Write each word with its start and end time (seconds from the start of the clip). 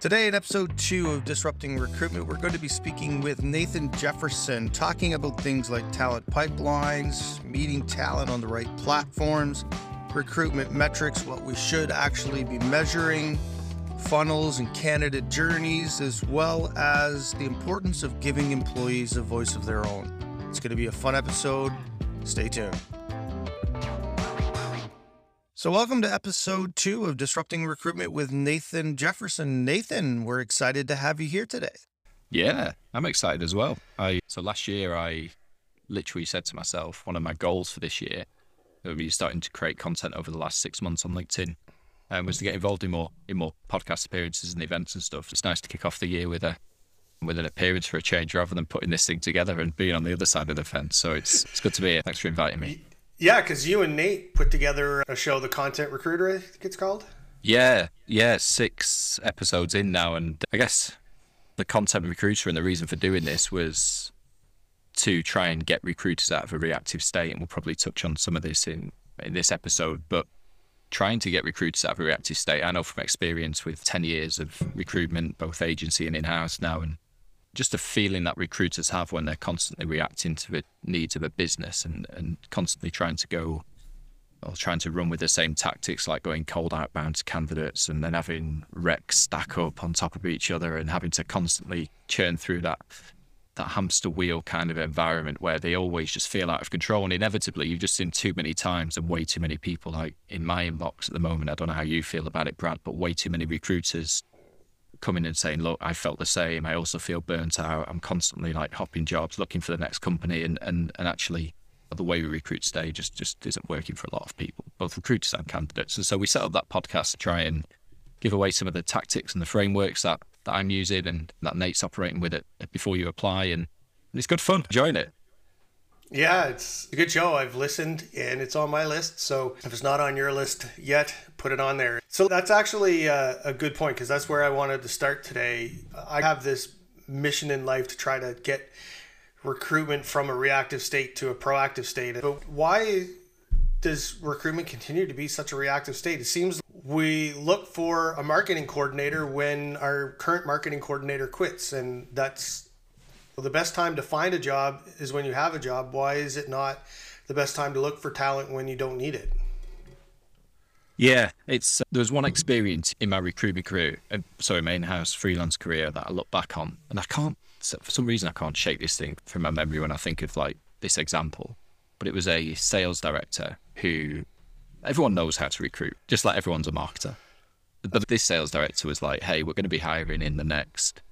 Today, 0.00 0.28
in 0.28 0.34
episode 0.36 0.78
two 0.78 1.10
of 1.10 1.24
Disrupting 1.24 1.76
Recruitment, 1.76 2.28
we're 2.28 2.36
going 2.36 2.52
to 2.52 2.58
be 2.60 2.68
speaking 2.68 3.20
with 3.20 3.42
Nathan 3.42 3.90
Jefferson, 3.94 4.68
talking 4.68 5.14
about 5.14 5.40
things 5.40 5.70
like 5.70 5.90
talent 5.90 6.24
pipelines, 6.26 7.42
meeting 7.42 7.84
talent 7.84 8.30
on 8.30 8.40
the 8.40 8.46
right 8.46 8.68
platforms, 8.76 9.64
recruitment 10.14 10.70
metrics, 10.70 11.26
what 11.26 11.42
we 11.42 11.56
should 11.56 11.90
actually 11.90 12.44
be 12.44 12.60
measuring, 12.60 13.36
funnels 14.02 14.60
and 14.60 14.72
candidate 14.72 15.28
journeys, 15.28 16.00
as 16.00 16.22
well 16.26 16.72
as 16.78 17.32
the 17.34 17.44
importance 17.44 18.04
of 18.04 18.20
giving 18.20 18.52
employees 18.52 19.16
a 19.16 19.22
voice 19.22 19.56
of 19.56 19.66
their 19.66 19.84
own. 19.84 20.06
It's 20.48 20.60
going 20.60 20.70
to 20.70 20.76
be 20.76 20.86
a 20.86 20.92
fun 20.92 21.16
episode. 21.16 21.72
Stay 22.22 22.48
tuned. 22.48 22.80
So, 25.58 25.72
welcome 25.72 26.02
to 26.02 26.14
episode 26.14 26.76
two 26.76 27.06
of 27.06 27.16
Disrupting 27.16 27.66
Recruitment 27.66 28.12
with 28.12 28.30
Nathan 28.30 28.94
Jefferson. 28.94 29.64
Nathan, 29.64 30.24
we're 30.24 30.38
excited 30.38 30.86
to 30.86 30.94
have 30.94 31.20
you 31.20 31.26
here 31.26 31.46
today. 31.46 31.74
Yeah, 32.30 32.74
I'm 32.94 33.04
excited 33.04 33.42
as 33.42 33.56
well. 33.56 33.76
I 33.98 34.20
so 34.28 34.40
last 34.40 34.68
year 34.68 34.94
I 34.94 35.30
literally 35.88 36.26
said 36.26 36.44
to 36.44 36.54
myself, 36.54 37.04
one 37.06 37.16
of 37.16 37.24
my 37.24 37.32
goals 37.32 37.72
for 37.72 37.80
this 37.80 38.00
year, 38.00 38.24
we 38.84 39.08
starting 39.08 39.40
to 39.40 39.50
create 39.50 39.78
content 39.78 40.14
over 40.14 40.30
the 40.30 40.38
last 40.38 40.60
six 40.60 40.80
months 40.80 41.04
on 41.04 41.10
LinkedIn, 41.10 41.56
um, 42.12 42.24
was 42.24 42.38
to 42.38 42.44
get 42.44 42.54
involved 42.54 42.84
in 42.84 42.92
more 42.92 43.10
in 43.26 43.38
more 43.38 43.52
podcast 43.68 44.06
appearances 44.06 44.54
and 44.54 44.62
events 44.62 44.94
and 44.94 45.02
stuff. 45.02 45.32
It's 45.32 45.42
nice 45.42 45.60
to 45.62 45.68
kick 45.68 45.84
off 45.84 45.98
the 45.98 46.06
year 46.06 46.28
with 46.28 46.44
a 46.44 46.56
with 47.20 47.36
an 47.36 47.46
appearance 47.46 47.88
for 47.88 47.96
a 47.96 48.02
change 48.02 48.32
rather 48.32 48.54
than 48.54 48.66
putting 48.66 48.90
this 48.90 49.06
thing 49.06 49.18
together 49.18 49.58
and 49.58 49.74
being 49.74 49.96
on 49.96 50.04
the 50.04 50.12
other 50.12 50.24
side 50.24 50.50
of 50.50 50.54
the 50.54 50.62
fence. 50.62 50.96
So 50.96 51.14
it's 51.14 51.42
it's 51.46 51.58
good 51.58 51.74
to 51.74 51.82
be 51.82 51.94
here. 51.94 52.02
Thanks 52.02 52.20
for 52.20 52.28
inviting 52.28 52.60
me. 52.60 52.80
Yeah, 53.18 53.40
because 53.40 53.68
you 53.68 53.82
and 53.82 53.96
Nate 53.96 54.34
put 54.34 54.50
together 54.50 55.02
a 55.08 55.16
show, 55.16 55.40
The 55.40 55.48
Content 55.48 55.90
Recruiter, 55.90 56.30
I 56.30 56.38
think 56.38 56.64
it's 56.64 56.76
called. 56.76 57.04
Yeah, 57.42 57.88
yeah, 58.06 58.36
six 58.36 59.18
episodes 59.22 59.74
in 59.74 59.90
now, 59.92 60.14
and 60.14 60.44
I 60.52 60.56
guess 60.56 60.96
the 61.56 61.64
content 61.64 62.06
recruiter 62.06 62.48
and 62.48 62.56
the 62.56 62.62
reason 62.62 62.86
for 62.86 62.96
doing 62.96 63.24
this 63.24 63.50
was 63.50 64.12
to 64.96 65.22
try 65.22 65.48
and 65.48 65.64
get 65.64 65.82
recruiters 65.82 66.32
out 66.32 66.44
of 66.44 66.52
a 66.52 66.58
reactive 66.58 67.02
state, 67.02 67.30
and 67.30 67.40
we'll 67.40 67.46
probably 67.46 67.74
touch 67.74 68.04
on 68.04 68.16
some 68.16 68.36
of 68.36 68.42
this 68.42 68.66
in 68.66 68.92
in 69.20 69.34
this 69.34 69.50
episode, 69.50 70.02
but 70.08 70.26
trying 70.90 71.18
to 71.18 71.30
get 71.30 71.44
recruiters 71.44 71.84
out 71.84 71.92
of 71.92 72.00
a 72.00 72.04
reactive 72.04 72.36
state. 72.36 72.62
I 72.62 72.70
know 72.70 72.82
from 72.84 73.02
experience 73.02 73.64
with 73.64 73.84
10 73.84 74.04
years 74.04 74.38
of 74.38 74.62
recruitment, 74.76 75.36
both 75.36 75.60
agency 75.60 76.06
and 76.06 76.14
in 76.14 76.24
house 76.24 76.60
now, 76.60 76.80
and 76.80 76.98
just 77.58 77.74
a 77.74 77.78
feeling 77.78 78.22
that 78.22 78.36
recruiters 78.36 78.90
have 78.90 79.10
when 79.10 79.24
they're 79.24 79.34
constantly 79.34 79.84
reacting 79.84 80.36
to 80.36 80.52
the 80.52 80.62
needs 80.84 81.16
of 81.16 81.24
a 81.24 81.28
business 81.28 81.84
and, 81.84 82.06
and 82.10 82.36
constantly 82.50 82.88
trying 82.88 83.16
to 83.16 83.26
go 83.26 83.64
or 84.44 84.52
trying 84.52 84.78
to 84.78 84.92
run 84.92 85.08
with 85.08 85.18
the 85.18 85.26
same 85.26 85.56
tactics 85.56 86.06
like 86.06 86.22
going 86.22 86.44
cold 86.44 86.72
outbound 86.72 87.16
to 87.16 87.24
candidates 87.24 87.88
and 87.88 88.04
then 88.04 88.14
having 88.14 88.64
recs 88.72 89.14
stack 89.14 89.58
up 89.58 89.82
on 89.82 89.92
top 89.92 90.14
of 90.14 90.24
each 90.24 90.52
other 90.52 90.76
and 90.76 90.88
having 90.88 91.10
to 91.10 91.24
constantly 91.24 91.90
churn 92.06 92.36
through 92.36 92.60
that 92.60 92.78
that 93.56 93.70
hamster 93.70 94.08
wheel 94.08 94.40
kind 94.42 94.70
of 94.70 94.78
environment 94.78 95.40
where 95.40 95.58
they 95.58 95.74
always 95.74 96.12
just 96.12 96.28
feel 96.28 96.48
out 96.48 96.62
of 96.62 96.70
control. 96.70 97.02
And 97.02 97.12
inevitably 97.12 97.66
you've 97.66 97.80
just 97.80 97.96
seen 97.96 98.12
too 98.12 98.32
many 98.36 98.54
times 98.54 98.96
and 98.96 99.08
way 99.08 99.24
too 99.24 99.40
many 99.40 99.56
people 99.56 99.90
like 99.90 100.14
in 100.28 100.46
my 100.46 100.70
inbox 100.70 101.08
at 101.08 101.12
the 101.12 101.18
moment. 101.18 101.50
I 101.50 101.56
don't 101.56 101.66
know 101.66 101.74
how 101.74 101.82
you 101.82 102.04
feel 102.04 102.28
about 102.28 102.46
it 102.46 102.56
brad 102.56 102.78
but 102.84 102.94
way 102.94 103.14
too 103.14 103.30
many 103.30 103.46
recruiters 103.46 104.22
coming 105.00 105.26
and 105.26 105.36
saying, 105.36 105.60
look, 105.62 105.78
I 105.80 105.92
felt 105.92 106.18
the 106.18 106.26
same. 106.26 106.66
I 106.66 106.74
also 106.74 106.98
feel 106.98 107.20
burnt 107.20 107.58
out. 107.58 107.86
I'm 107.88 108.00
constantly 108.00 108.52
like 108.52 108.74
hopping 108.74 109.04
jobs, 109.04 109.38
looking 109.38 109.60
for 109.60 109.72
the 109.72 109.78
next 109.78 109.98
company, 109.98 110.42
and 110.42 110.58
and 110.62 110.92
and 110.98 111.08
actually, 111.08 111.54
the 111.94 112.04
way 112.04 112.22
we 112.22 112.28
recruit 112.28 112.62
today 112.62 112.92
just 112.92 113.14
just 113.14 113.44
isn't 113.46 113.68
working 113.68 113.96
for 113.96 114.06
a 114.10 114.14
lot 114.14 114.24
of 114.24 114.36
people, 114.36 114.64
both 114.78 114.96
recruiters 114.96 115.34
and 115.34 115.48
candidates. 115.48 115.96
And 115.96 116.06
so 116.06 116.16
we 116.16 116.26
set 116.26 116.42
up 116.42 116.52
that 116.52 116.68
podcast 116.68 117.12
to 117.12 117.16
try 117.16 117.42
and 117.42 117.64
give 118.20 118.32
away 118.32 118.50
some 118.50 118.68
of 118.68 118.74
the 118.74 118.82
tactics 118.82 119.32
and 119.32 119.40
the 119.40 119.46
frameworks 119.46 120.02
that 120.02 120.20
that 120.44 120.52
I'm 120.52 120.70
using 120.70 121.06
and 121.06 121.32
that 121.42 121.56
Nate's 121.56 121.84
operating 121.84 122.20
with 122.20 122.34
it 122.34 122.46
before 122.72 122.96
you 122.96 123.08
apply, 123.08 123.44
and, 123.44 123.66
and 124.12 124.18
it's 124.18 124.26
good 124.26 124.40
fun. 124.40 124.64
Join 124.70 124.96
it. 124.96 125.12
Yeah, 126.10 126.46
it's 126.46 126.88
a 126.92 126.96
good 126.96 127.10
show. 127.10 127.34
I've 127.34 127.54
listened 127.54 128.08
and 128.16 128.40
it's 128.40 128.56
on 128.56 128.70
my 128.70 128.86
list. 128.86 129.20
So 129.20 129.56
if 129.64 129.72
it's 129.72 129.82
not 129.82 130.00
on 130.00 130.16
your 130.16 130.32
list 130.32 130.66
yet, 130.78 131.14
put 131.36 131.52
it 131.52 131.60
on 131.60 131.76
there. 131.76 132.00
So 132.08 132.28
that's 132.28 132.50
actually 132.50 133.06
a, 133.06 133.40
a 133.44 133.52
good 133.52 133.74
point 133.74 133.96
because 133.96 134.08
that's 134.08 134.28
where 134.28 134.42
I 134.42 134.48
wanted 134.48 134.82
to 134.82 134.88
start 134.88 135.22
today. 135.22 135.78
I 136.08 136.22
have 136.22 136.42
this 136.42 136.74
mission 137.06 137.50
in 137.50 137.66
life 137.66 137.88
to 137.88 137.96
try 137.96 138.18
to 138.18 138.36
get 138.42 138.70
recruitment 139.44 140.04
from 140.04 140.30
a 140.30 140.34
reactive 140.34 140.82
state 140.82 141.16
to 141.16 141.30
a 141.30 141.34
proactive 141.34 141.84
state. 141.84 142.20
But 142.20 142.48
why 142.48 143.06
does 143.80 144.18
recruitment 144.20 144.66
continue 144.66 145.06
to 145.06 145.14
be 145.14 145.28
such 145.28 145.52
a 145.52 145.56
reactive 145.56 145.96
state? 145.96 146.20
It 146.20 146.26
seems 146.26 146.60
we 146.84 147.34
look 147.34 147.66
for 147.66 148.12
a 148.12 148.22
marketing 148.22 148.66
coordinator 148.66 149.26
when 149.26 149.76
our 149.76 150.12
current 150.12 150.46
marketing 150.46 150.80
coordinator 150.80 151.26
quits, 151.26 151.72
and 151.72 152.08
that's 152.12 152.67
well, 153.38 153.44
the 153.44 153.50
best 153.50 153.76
time 153.76 153.94
to 153.94 154.02
find 154.02 154.34
a 154.34 154.38
job 154.40 154.82
is 154.98 155.12
when 155.12 155.24
you 155.24 155.32
have 155.32 155.54
a 155.54 155.60
job. 155.60 155.92
Why 155.92 156.14
is 156.14 156.36
it 156.36 156.48
not 156.48 156.80
the 157.28 157.34
best 157.34 157.54
time 157.54 157.72
to 157.74 157.80
look 157.80 158.00
for 158.00 158.10
talent 158.10 158.50
when 158.50 158.66
you 158.66 158.74
don't 158.74 158.98
need 158.98 159.14
it? 159.14 159.30
Yeah, 160.96 161.30
it's 161.46 161.80
uh, 161.80 161.84
there 161.92 162.00
was 162.00 162.10
one 162.10 162.24
experience 162.24 162.96
in 162.98 163.10
my 163.10 163.18
recruitment 163.18 163.64
career, 163.64 164.00
uh, 164.10 164.18
sorry, 164.40 164.60
my 164.60 164.72
in-house 164.72 165.14
freelance 165.14 165.56
career 165.56 165.92
that 165.92 166.08
I 166.08 166.12
look 166.12 166.28
back 166.32 166.58
on, 166.58 166.78
and 166.90 166.98
I 166.98 167.04
can't 167.04 167.38
for 167.60 167.90
some 167.92 168.06
reason 168.06 168.28
I 168.28 168.32
can't 168.32 168.56
shake 168.56 168.80
this 168.80 168.96
thing 168.96 169.16
from 169.24 169.42
my 169.42 169.52
memory 169.52 169.78
when 169.78 169.92
I 169.92 169.98
think 169.98 170.20
of 170.22 170.36
like 170.36 170.56
this 170.80 170.98
example. 170.98 171.56
But 172.00 172.08
it 172.08 172.14
was 172.14 172.26
a 172.26 172.54
sales 172.54 173.00
director 173.00 173.58
who 173.76 174.24
everyone 174.82 175.14
knows 175.14 175.36
how 175.36 175.46
to 175.46 175.62
recruit, 175.62 175.96
just 176.08 176.24
like 176.24 176.36
everyone's 176.36 176.66
a 176.66 176.72
marketer. 176.72 177.14
But 177.82 178.08
this 178.08 178.24
sales 178.24 178.50
director 178.50 178.88
was 178.88 179.00
like, 179.00 179.22
"Hey, 179.22 179.44
we're 179.44 179.52
going 179.52 179.62
to 179.62 179.68
be 179.68 179.78
hiring 179.78 180.22
in 180.22 180.38
the 180.38 180.42
next 180.42 181.02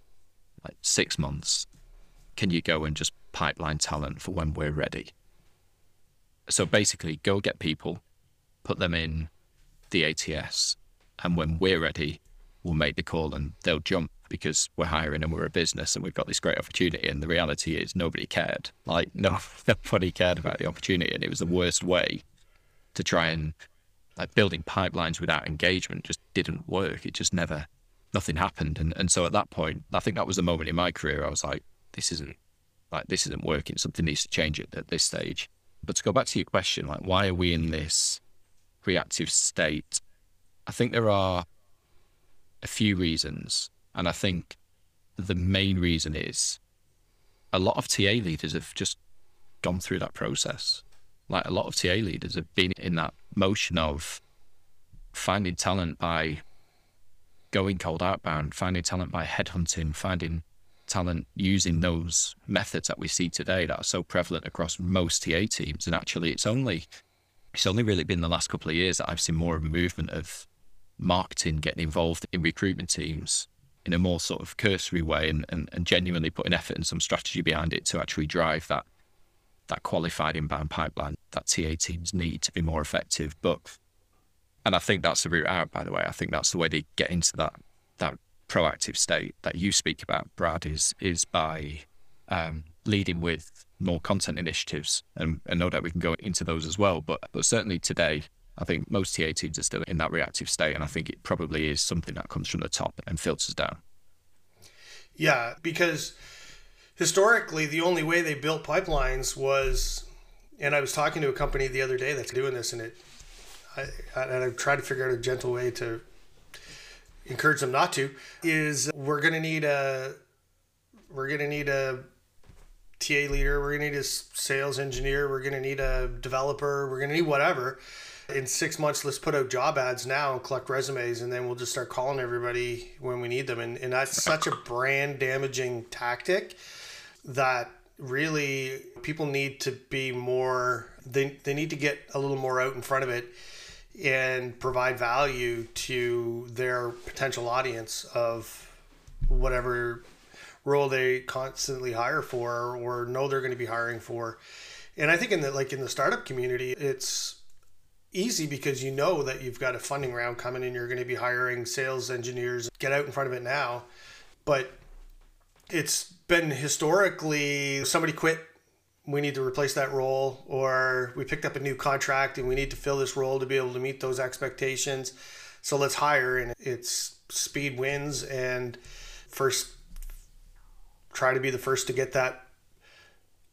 like 0.65 0.77
six 0.83 1.21
months 1.21 1.69
can 2.37 2.51
you 2.51 2.63
go 2.63 2.85
and 2.85 2.97
just 2.97 3.13
pipeline 3.33 3.79
talent 3.79 4.21
for 4.21 4.33
when 4.33 4.55
we're 4.55 4.71
ready? 4.71 5.09
So 6.49 6.65
basically, 6.65 7.17
go 7.23 7.41
get 7.41 7.59
people, 7.59 8.01
put 8.63 8.79
them 8.79 8.95
in 8.95 9.29
the 9.91 10.05
ATS, 10.05 10.77
and 11.23 11.37
when 11.37 11.59
we're 11.59 11.81
ready, 11.81 12.21
we'll 12.63 12.75
make 12.75 12.97
the 12.97 13.03
call 13.03 13.35
and 13.35 13.53
they'll 13.65 13.81
jump 13.81 14.11
because 14.29 14.69
we're 14.77 14.87
hiring 14.87 15.23
and 15.23 15.33
we're 15.33 15.45
a 15.45 15.51
business 15.51 15.95
and 15.95 16.05
we've 16.05 16.15
got 16.15 16.27
this 16.27 16.41
great 16.41 16.59
opportunity. 16.59 17.09
And 17.09 17.23
the 17.23 17.29
reality 17.29 17.77
is, 17.77 17.95
nobody 17.95 18.27
cared. 18.27 18.71
Like, 18.85 19.11
no, 19.15 19.39
nobody 19.67 20.11
cared 20.11 20.39
about 20.39 20.59
the 20.59 20.67
opportunity, 20.67 21.15
and 21.15 21.25
it 21.25 21.31
was 21.31 21.39
the 21.39 21.47
worst 21.47 21.83
way 21.83 22.23
to 22.95 23.03
try 23.03 23.29
and 23.29 23.55
like 24.17 24.35
building 24.35 24.63
pipelines 24.63 25.21
without 25.21 25.47
engagement 25.47 26.05
just 26.05 26.21
didn't 26.33 26.69
work. 26.69 27.05
It 27.05 27.13
just 27.13 27.35
never, 27.35 27.67
nothing 28.15 28.37
happened. 28.37 28.79
And 28.79 28.95
and 28.97 29.11
so 29.11 29.27
at 29.27 29.33
that 29.33 29.51
point, 29.51 29.85
I 29.93 30.01
think 30.01 30.17
that 30.17 30.27
was 30.27 30.37
the 30.37 30.43
moment 30.43 30.69
in 30.69 30.77
my 30.77 30.93
career 30.93 31.25
I 31.25 31.31
was 31.31 31.45
like, 31.45 31.63
this 31.97 32.13
isn't 32.13 32.37
like 32.93 33.09
this 33.09 33.27
isn't 33.27 33.45
working. 33.45 33.77
Something 33.77 34.05
needs 34.05 34.23
to 34.23 34.29
change 34.29 34.61
it 34.61 34.69
at 34.75 34.89
this 34.89 35.03
stage. 35.03 35.51
But 35.85 35.97
to 35.97 36.03
go 36.05 36.13
back 36.13 36.27
to 36.27 36.39
your 36.39 36.47
question, 36.47 36.87
like 36.87 37.01
why 37.01 37.27
are 37.27 37.35
we 37.35 37.53
in 37.53 37.71
this 37.71 38.21
reactive 38.85 39.31
state? 39.31 40.01
I 40.67 40.73
think 40.73 40.93
there 40.93 41.11
are 41.11 41.45
a 42.63 42.67
few 42.67 42.97
reasons, 42.97 43.71
and 43.95 44.09
I 44.09 44.13
think 44.13 44.57
the 45.17 45.35
main 45.35 45.79
reason 45.79 46.15
is 46.15 46.61
a 47.53 47.59
lot 47.59 47.77
of 47.77 47.89
TA 47.89 48.03
leaders 48.03 48.53
have 48.53 48.75
just 48.75 48.99
gone 49.63 49.81
through 49.81 49.99
that 50.01 50.15
process. 50.15 50.83
Like 51.29 51.47
a 51.47 51.53
lot 51.53 51.67
of 51.67 51.75
TA 51.75 51.95
leaders 51.95 52.35
have 52.35 52.53
been 52.55 52.73
in 52.79 52.95
that 52.97 53.15
motion 53.35 53.79
of 53.79 54.21
finding 55.13 55.57
talent 55.57 55.99
by 55.99 56.41
going 57.51 57.79
cold 57.79 58.03
outbound, 58.03 58.55
finding 58.55 58.83
talent 58.83 59.11
by 59.11 59.25
headhunting, 59.25 59.95
finding 59.95 60.43
talent 60.87 61.27
using 61.35 61.81
those 61.81 62.35
methods 62.47 62.89
that 62.89 62.99
we 62.99 63.09
see 63.09 63.29
today 63.29 63.67
that 63.67 63.79
are 63.79 63.85
so 63.85 64.03
prevalent 64.03 64.47
across 64.47 64.79
most 64.79 65.23
TA 65.23 65.43
teams. 65.51 65.87
And 65.87 65.95
actually, 65.95 66.33
it's 66.33 66.47
only 66.47 66.85
it's 67.55 67.67
only 67.67 67.83
really 67.83 68.05
been 68.05 68.21
the 68.21 68.29
last 68.29 68.49
couple 68.49 68.71
of 68.71 68.77
years 68.77 68.99
that 68.99 69.11
I've 69.11 69.21
seen 69.21 69.35
more 69.35 69.57
of 69.57 69.65
a 69.65 69.69
movement 69.69 70.11
of 70.11 70.47
marketing 70.99 71.57
getting 71.57 71.85
involved 71.85 72.27
in 72.33 72.43
recruitment 72.43 72.91
teams 72.91 73.49
in 73.87 73.93
a 73.93 73.99
more 73.99 74.21
sort 74.21 74.43
of 74.43 74.57
cursory 74.57 75.03
way 75.03 75.29
and, 75.31 75.47
and, 75.49 75.69
and 75.73 75.87
genuinely 75.87 76.29
putting 76.29 76.53
effort 76.53 76.77
and 76.77 76.87
some 76.87 77.01
strategy 77.01 77.41
behind 77.41 77.73
it 77.73 77.85
to 77.87 78.01
actually 78.01 78.27
drive 78.27 78.67
that 78.69 78.85
that 79.69 79.83
qualified 79.83 80.37
inbound 80.37 80.71
pipeline 80.71 81.17
that 81.33 81.47
TA 81.47 81.75
teams 81.79 82.15
need 82.15 82.41
to 82.41 82.53
be 82.53 82.63
more 82.63 82.81
effective. 82.81 83.35
But 83.43 83.79
and 84.65 84.75
I 84.75 84.79
think 84.79 85.03
that's 85.03 85.23
the 85.23 85.31
route 85.31 85.47
out, 85.47 85.71
by 85.71 85.85
the 85.85 85.93
way. 85.93 86.05
I 86.07 86.13
think 86.13 86.31
that's 86.31 86.51
the 86.51 86.59
way 86.59 86.69
they 86.69 86.85
get 86.97 87.11
into 87.11 87.37
that 87.37 87.55
that 87.99 88.19
proactive 88.49 88.97
state 88.97 89.35
that 89.43 89.57
you 89.57 89.73
speak 89.73 90.03
about, 90.03 90.29
Brad, 90.37 90.67
is 90.67 90.95
is 91.01 91.25
by 91.25 91.81
um, 92.29 92.65
leading 92.85 93.21
with 93.21 93.67
more 93.79 94.01
content 94.01 94.39
initiatives, 94.39 95.03
and, 95.15 95.41
and 95.47 95.59
no 95.59 95.69
doubt 95.69 95.83
we 95.83 95.91
can 95.91 96.01
go 96.01 96.15
into 96.19 96.45
those 96.45 96.67
as 96.67 96.79
well. 96.79 97.01
But 97.01 97.21
but 97.33 97.45
certainly 97.45 97.79
today, 97.79 98.23
I 98.59 98.65
think 98.65 98.91
most 98.91 99.15
TA 99.15 99.33
teams 99.35 99.59
are 99.59 99.63
still 99.63 99.83
in 99.83 99.99
that 99.99 100.11
reactive 100.11 100.49
state, 100.49 100.75
and 100.75 100.83
I 100.83 100.87
think 100.87 101.11
it 101.11 101.23
probably 101.23 101.69
is 101.69 101.81
something 101.81 102.15
that 102.15 102.29
comes 102.29 102.49
from 102.49 102.61
the 102.61 102.69
top 102.69 103.01
and 103.07 103.21
filters 103.21 103.55
down. 103.55 103.79
Yeah, 105.15 105.55
because 105.63 106.15
historically, 106.95 107.67
the 107.67 107.81
only 107.81 108.03
way 108.03 108.23
they 108.23 108.35
built 108.35 108.65
pipelines 108.65 109.37
was, 109.37 110.05
and 110.61 110.75
I 110.75 110.81
was 110.81 110.93
talking 110.93 111.23
to 111.23 111.29
a 111.29 111.33
company 111.33 111.69
the 111.69 111.83
other 111.83 111.97
day 111.97 112.13
that's 112.13 112.33
doing 112.33 112.55
this, 112.55 112.73
and 112.73 112.83
it, 112.83 112.97
I, 113.77 114.23
and 114.23 114.45
I 114.45 114.51
tried 114.51 114.77
to 114.77 114.83
figure 114.83 115.09
out 115.09 115.15
a 115.15 115.19
gentle 115.19 115.53
way 115.53 115.71
to 115.73 116.01
encourage 117.27 117.61
them 117.61 117.73
not 117.73 117.93
to, 117.95 118.11
is 118.43 118.91
we're 118.95 119.21
going 119.21 119.35
to 119.35 119.41
need 119.41 119.65
a 119.65 120.15
we're 121.13 121.29
going 121.29 121.41
to 121.41 121.49
need 121.49 121.69
a 121.69 122.05
TA 122.99 123.31
leader, 123.31 123.61
we're 123.61 123.79
going 123.79 123.91
to 123.91 123.91
need 123.91 123.99
a 123.99 124.05
sales 124.05 124.79
engineer, 124.79 125.29
we're 125.29 125.41
going 125.41 125.53
to 125.53 125.61
need 125.61 125.81
a 125.81 126.09
developer, 126.21 126.89
we're 126.91 126.99
going 126.99 127.11
to 127.11 127.17
need 127.17 127.27
whatever. 127.27 127.79
In 128.35 128.47
six 128.47 128.79
months, 128.79 129.05
let's 129.05 129.21
put 129.21 129.35
out 129.35 129.51
job 129.51 129.79
ads 129.79 130.05
now 130.05 130.33
and 130.33 130.43
collect 130.43 130.69
resumes, 130.69 131.21
and 131.21 131.33
then 131.33 131.47
we'll 131.47 131.55
just 131.55 131.71
start 131.71 131.89
calling 131.89 132.19
everybody 132.19 132.91
when 133.01 133.21
we 133.21 133.29
need 133.29 133.47
them. 133.47 133.61
And, 133.61 133.79
and 133.79 133.93
that's 133.93 134.21
such 134.21 134.49
a 134.49 134.51
brand 134.51 135.21
damaging 135.21 135.85
tactic 135.91 136.57
that 137.25 137.71
really 137.99 138.81
people 139.03 139.27
need 139.27 139.61
to 139.61 139.73
be 139.73 140.11
more, 140.11 140.89
they, 141.07 141.37
they 141.45 141.55
need 141.55 141.71
to 141.71 141.77
get 141.77 141.99
a 142.15 142.19
little 142.19 142.37
more 142.37 142.61
out 142.61 142.75
in 142.75 142.83
front 142.83 143.05
of 143.05 143.11
it 143.11 143.27
and 144.03 144.59
provide 144.59 144.99
value 144.99 145.65
to 145.75 146.47
their 146.51 146.91
potential 146.91 147.49
audience 147.49 148.05
of 148.15 148.71
whatever 149.29 150.03
role 150.65 150.89
they 150.89 151.21
constantly 151.21 151.93
hire 151.93 152.23
for 152.23 152.77
or 152.77 153.07
know 153.07 153.29
they're 153.29 153.41
going 153.41 153.53
to 153.53 153.57
be 153.57 153.67
hiring 153.67 154.01
for. 154.01 154.39
And 154.97 155.11
I 155.11 155.17
think 155.17 155.33
in 155.33 155.41
the 155.41 155.51
like 155.51 155.73
in 155.73 155.81
the 155.81 155.89
startup 155.89 156.25
community, 156.25 156.73
it's 156.73 157.37
easy 158.13 158.47
because 158.47 158.83
you 158.83 158.91
know 158.91 159.23
that 159.23 159.43
you've 159.43 159.61
got 159.61 159.75
a 159.75 159.79
funding 159.79 160.13
round 160.13 160.39
coming 160.39 160.65
and 160.65 160.75
you're 160.75 160.89
going 160.89 160.99
to 160.99 161.05
be 161.05 161.15
hiring 161.15 161.67
sales 161.67 162.11
engineers. 162.11 162.71
Get 162.79 162.93
out 162.93 163.05
in 163.05 163.13
front 163.13 163.29
of 163.29 163.33
it 163.33 163.43
now. 163.43 163.85
But 164.45 164.73
it's 165.71 166.05
been 166.29 166.51
historically 166.51 167.85
somebody 167.85 168.13
quit 168.13 168.41
we 169.07 169.21
need 169.21 169.35
to 169.37 169.43
replace 169.43 169.75
that 169.75 169.93
role 169.93 170.45
or 170.47 171.13
we 171.17 171.25
picked 171.25 171.45
up 171.45 171.57
a 171.57 171.61
new 171.61 171.75
contract 171.75 172.39
and 172.39 172.49
we 172.49 172.55
need 172.55 172.71
to 172.71 172.77
fill 172.77 172.99
this 172.99 173.17
role 173.17 173.39
to 173.39 173.47
be 173.47 173.57
able 173.57 173.73
to 173.73 173.79
meet 173.79 174.01
those 174.01 174.19
expectations. 174.19 175.13
So 175.63 175.77
let's 175.77 175.95
hire 175.95 176.39
and 176.39 176.55
it's 176.59 177.17
speed 177.29 177.79
wins 177.79 178.23
and 178.23 178.77
first 179.29 179.69
try 181.13 181.35
to 181.35 181.41
be 181.41 181.51
the 181.51 181.59
first 181.59 181.87
to 181.87 181.93
get 181.93 182.13
that 182.13 182.47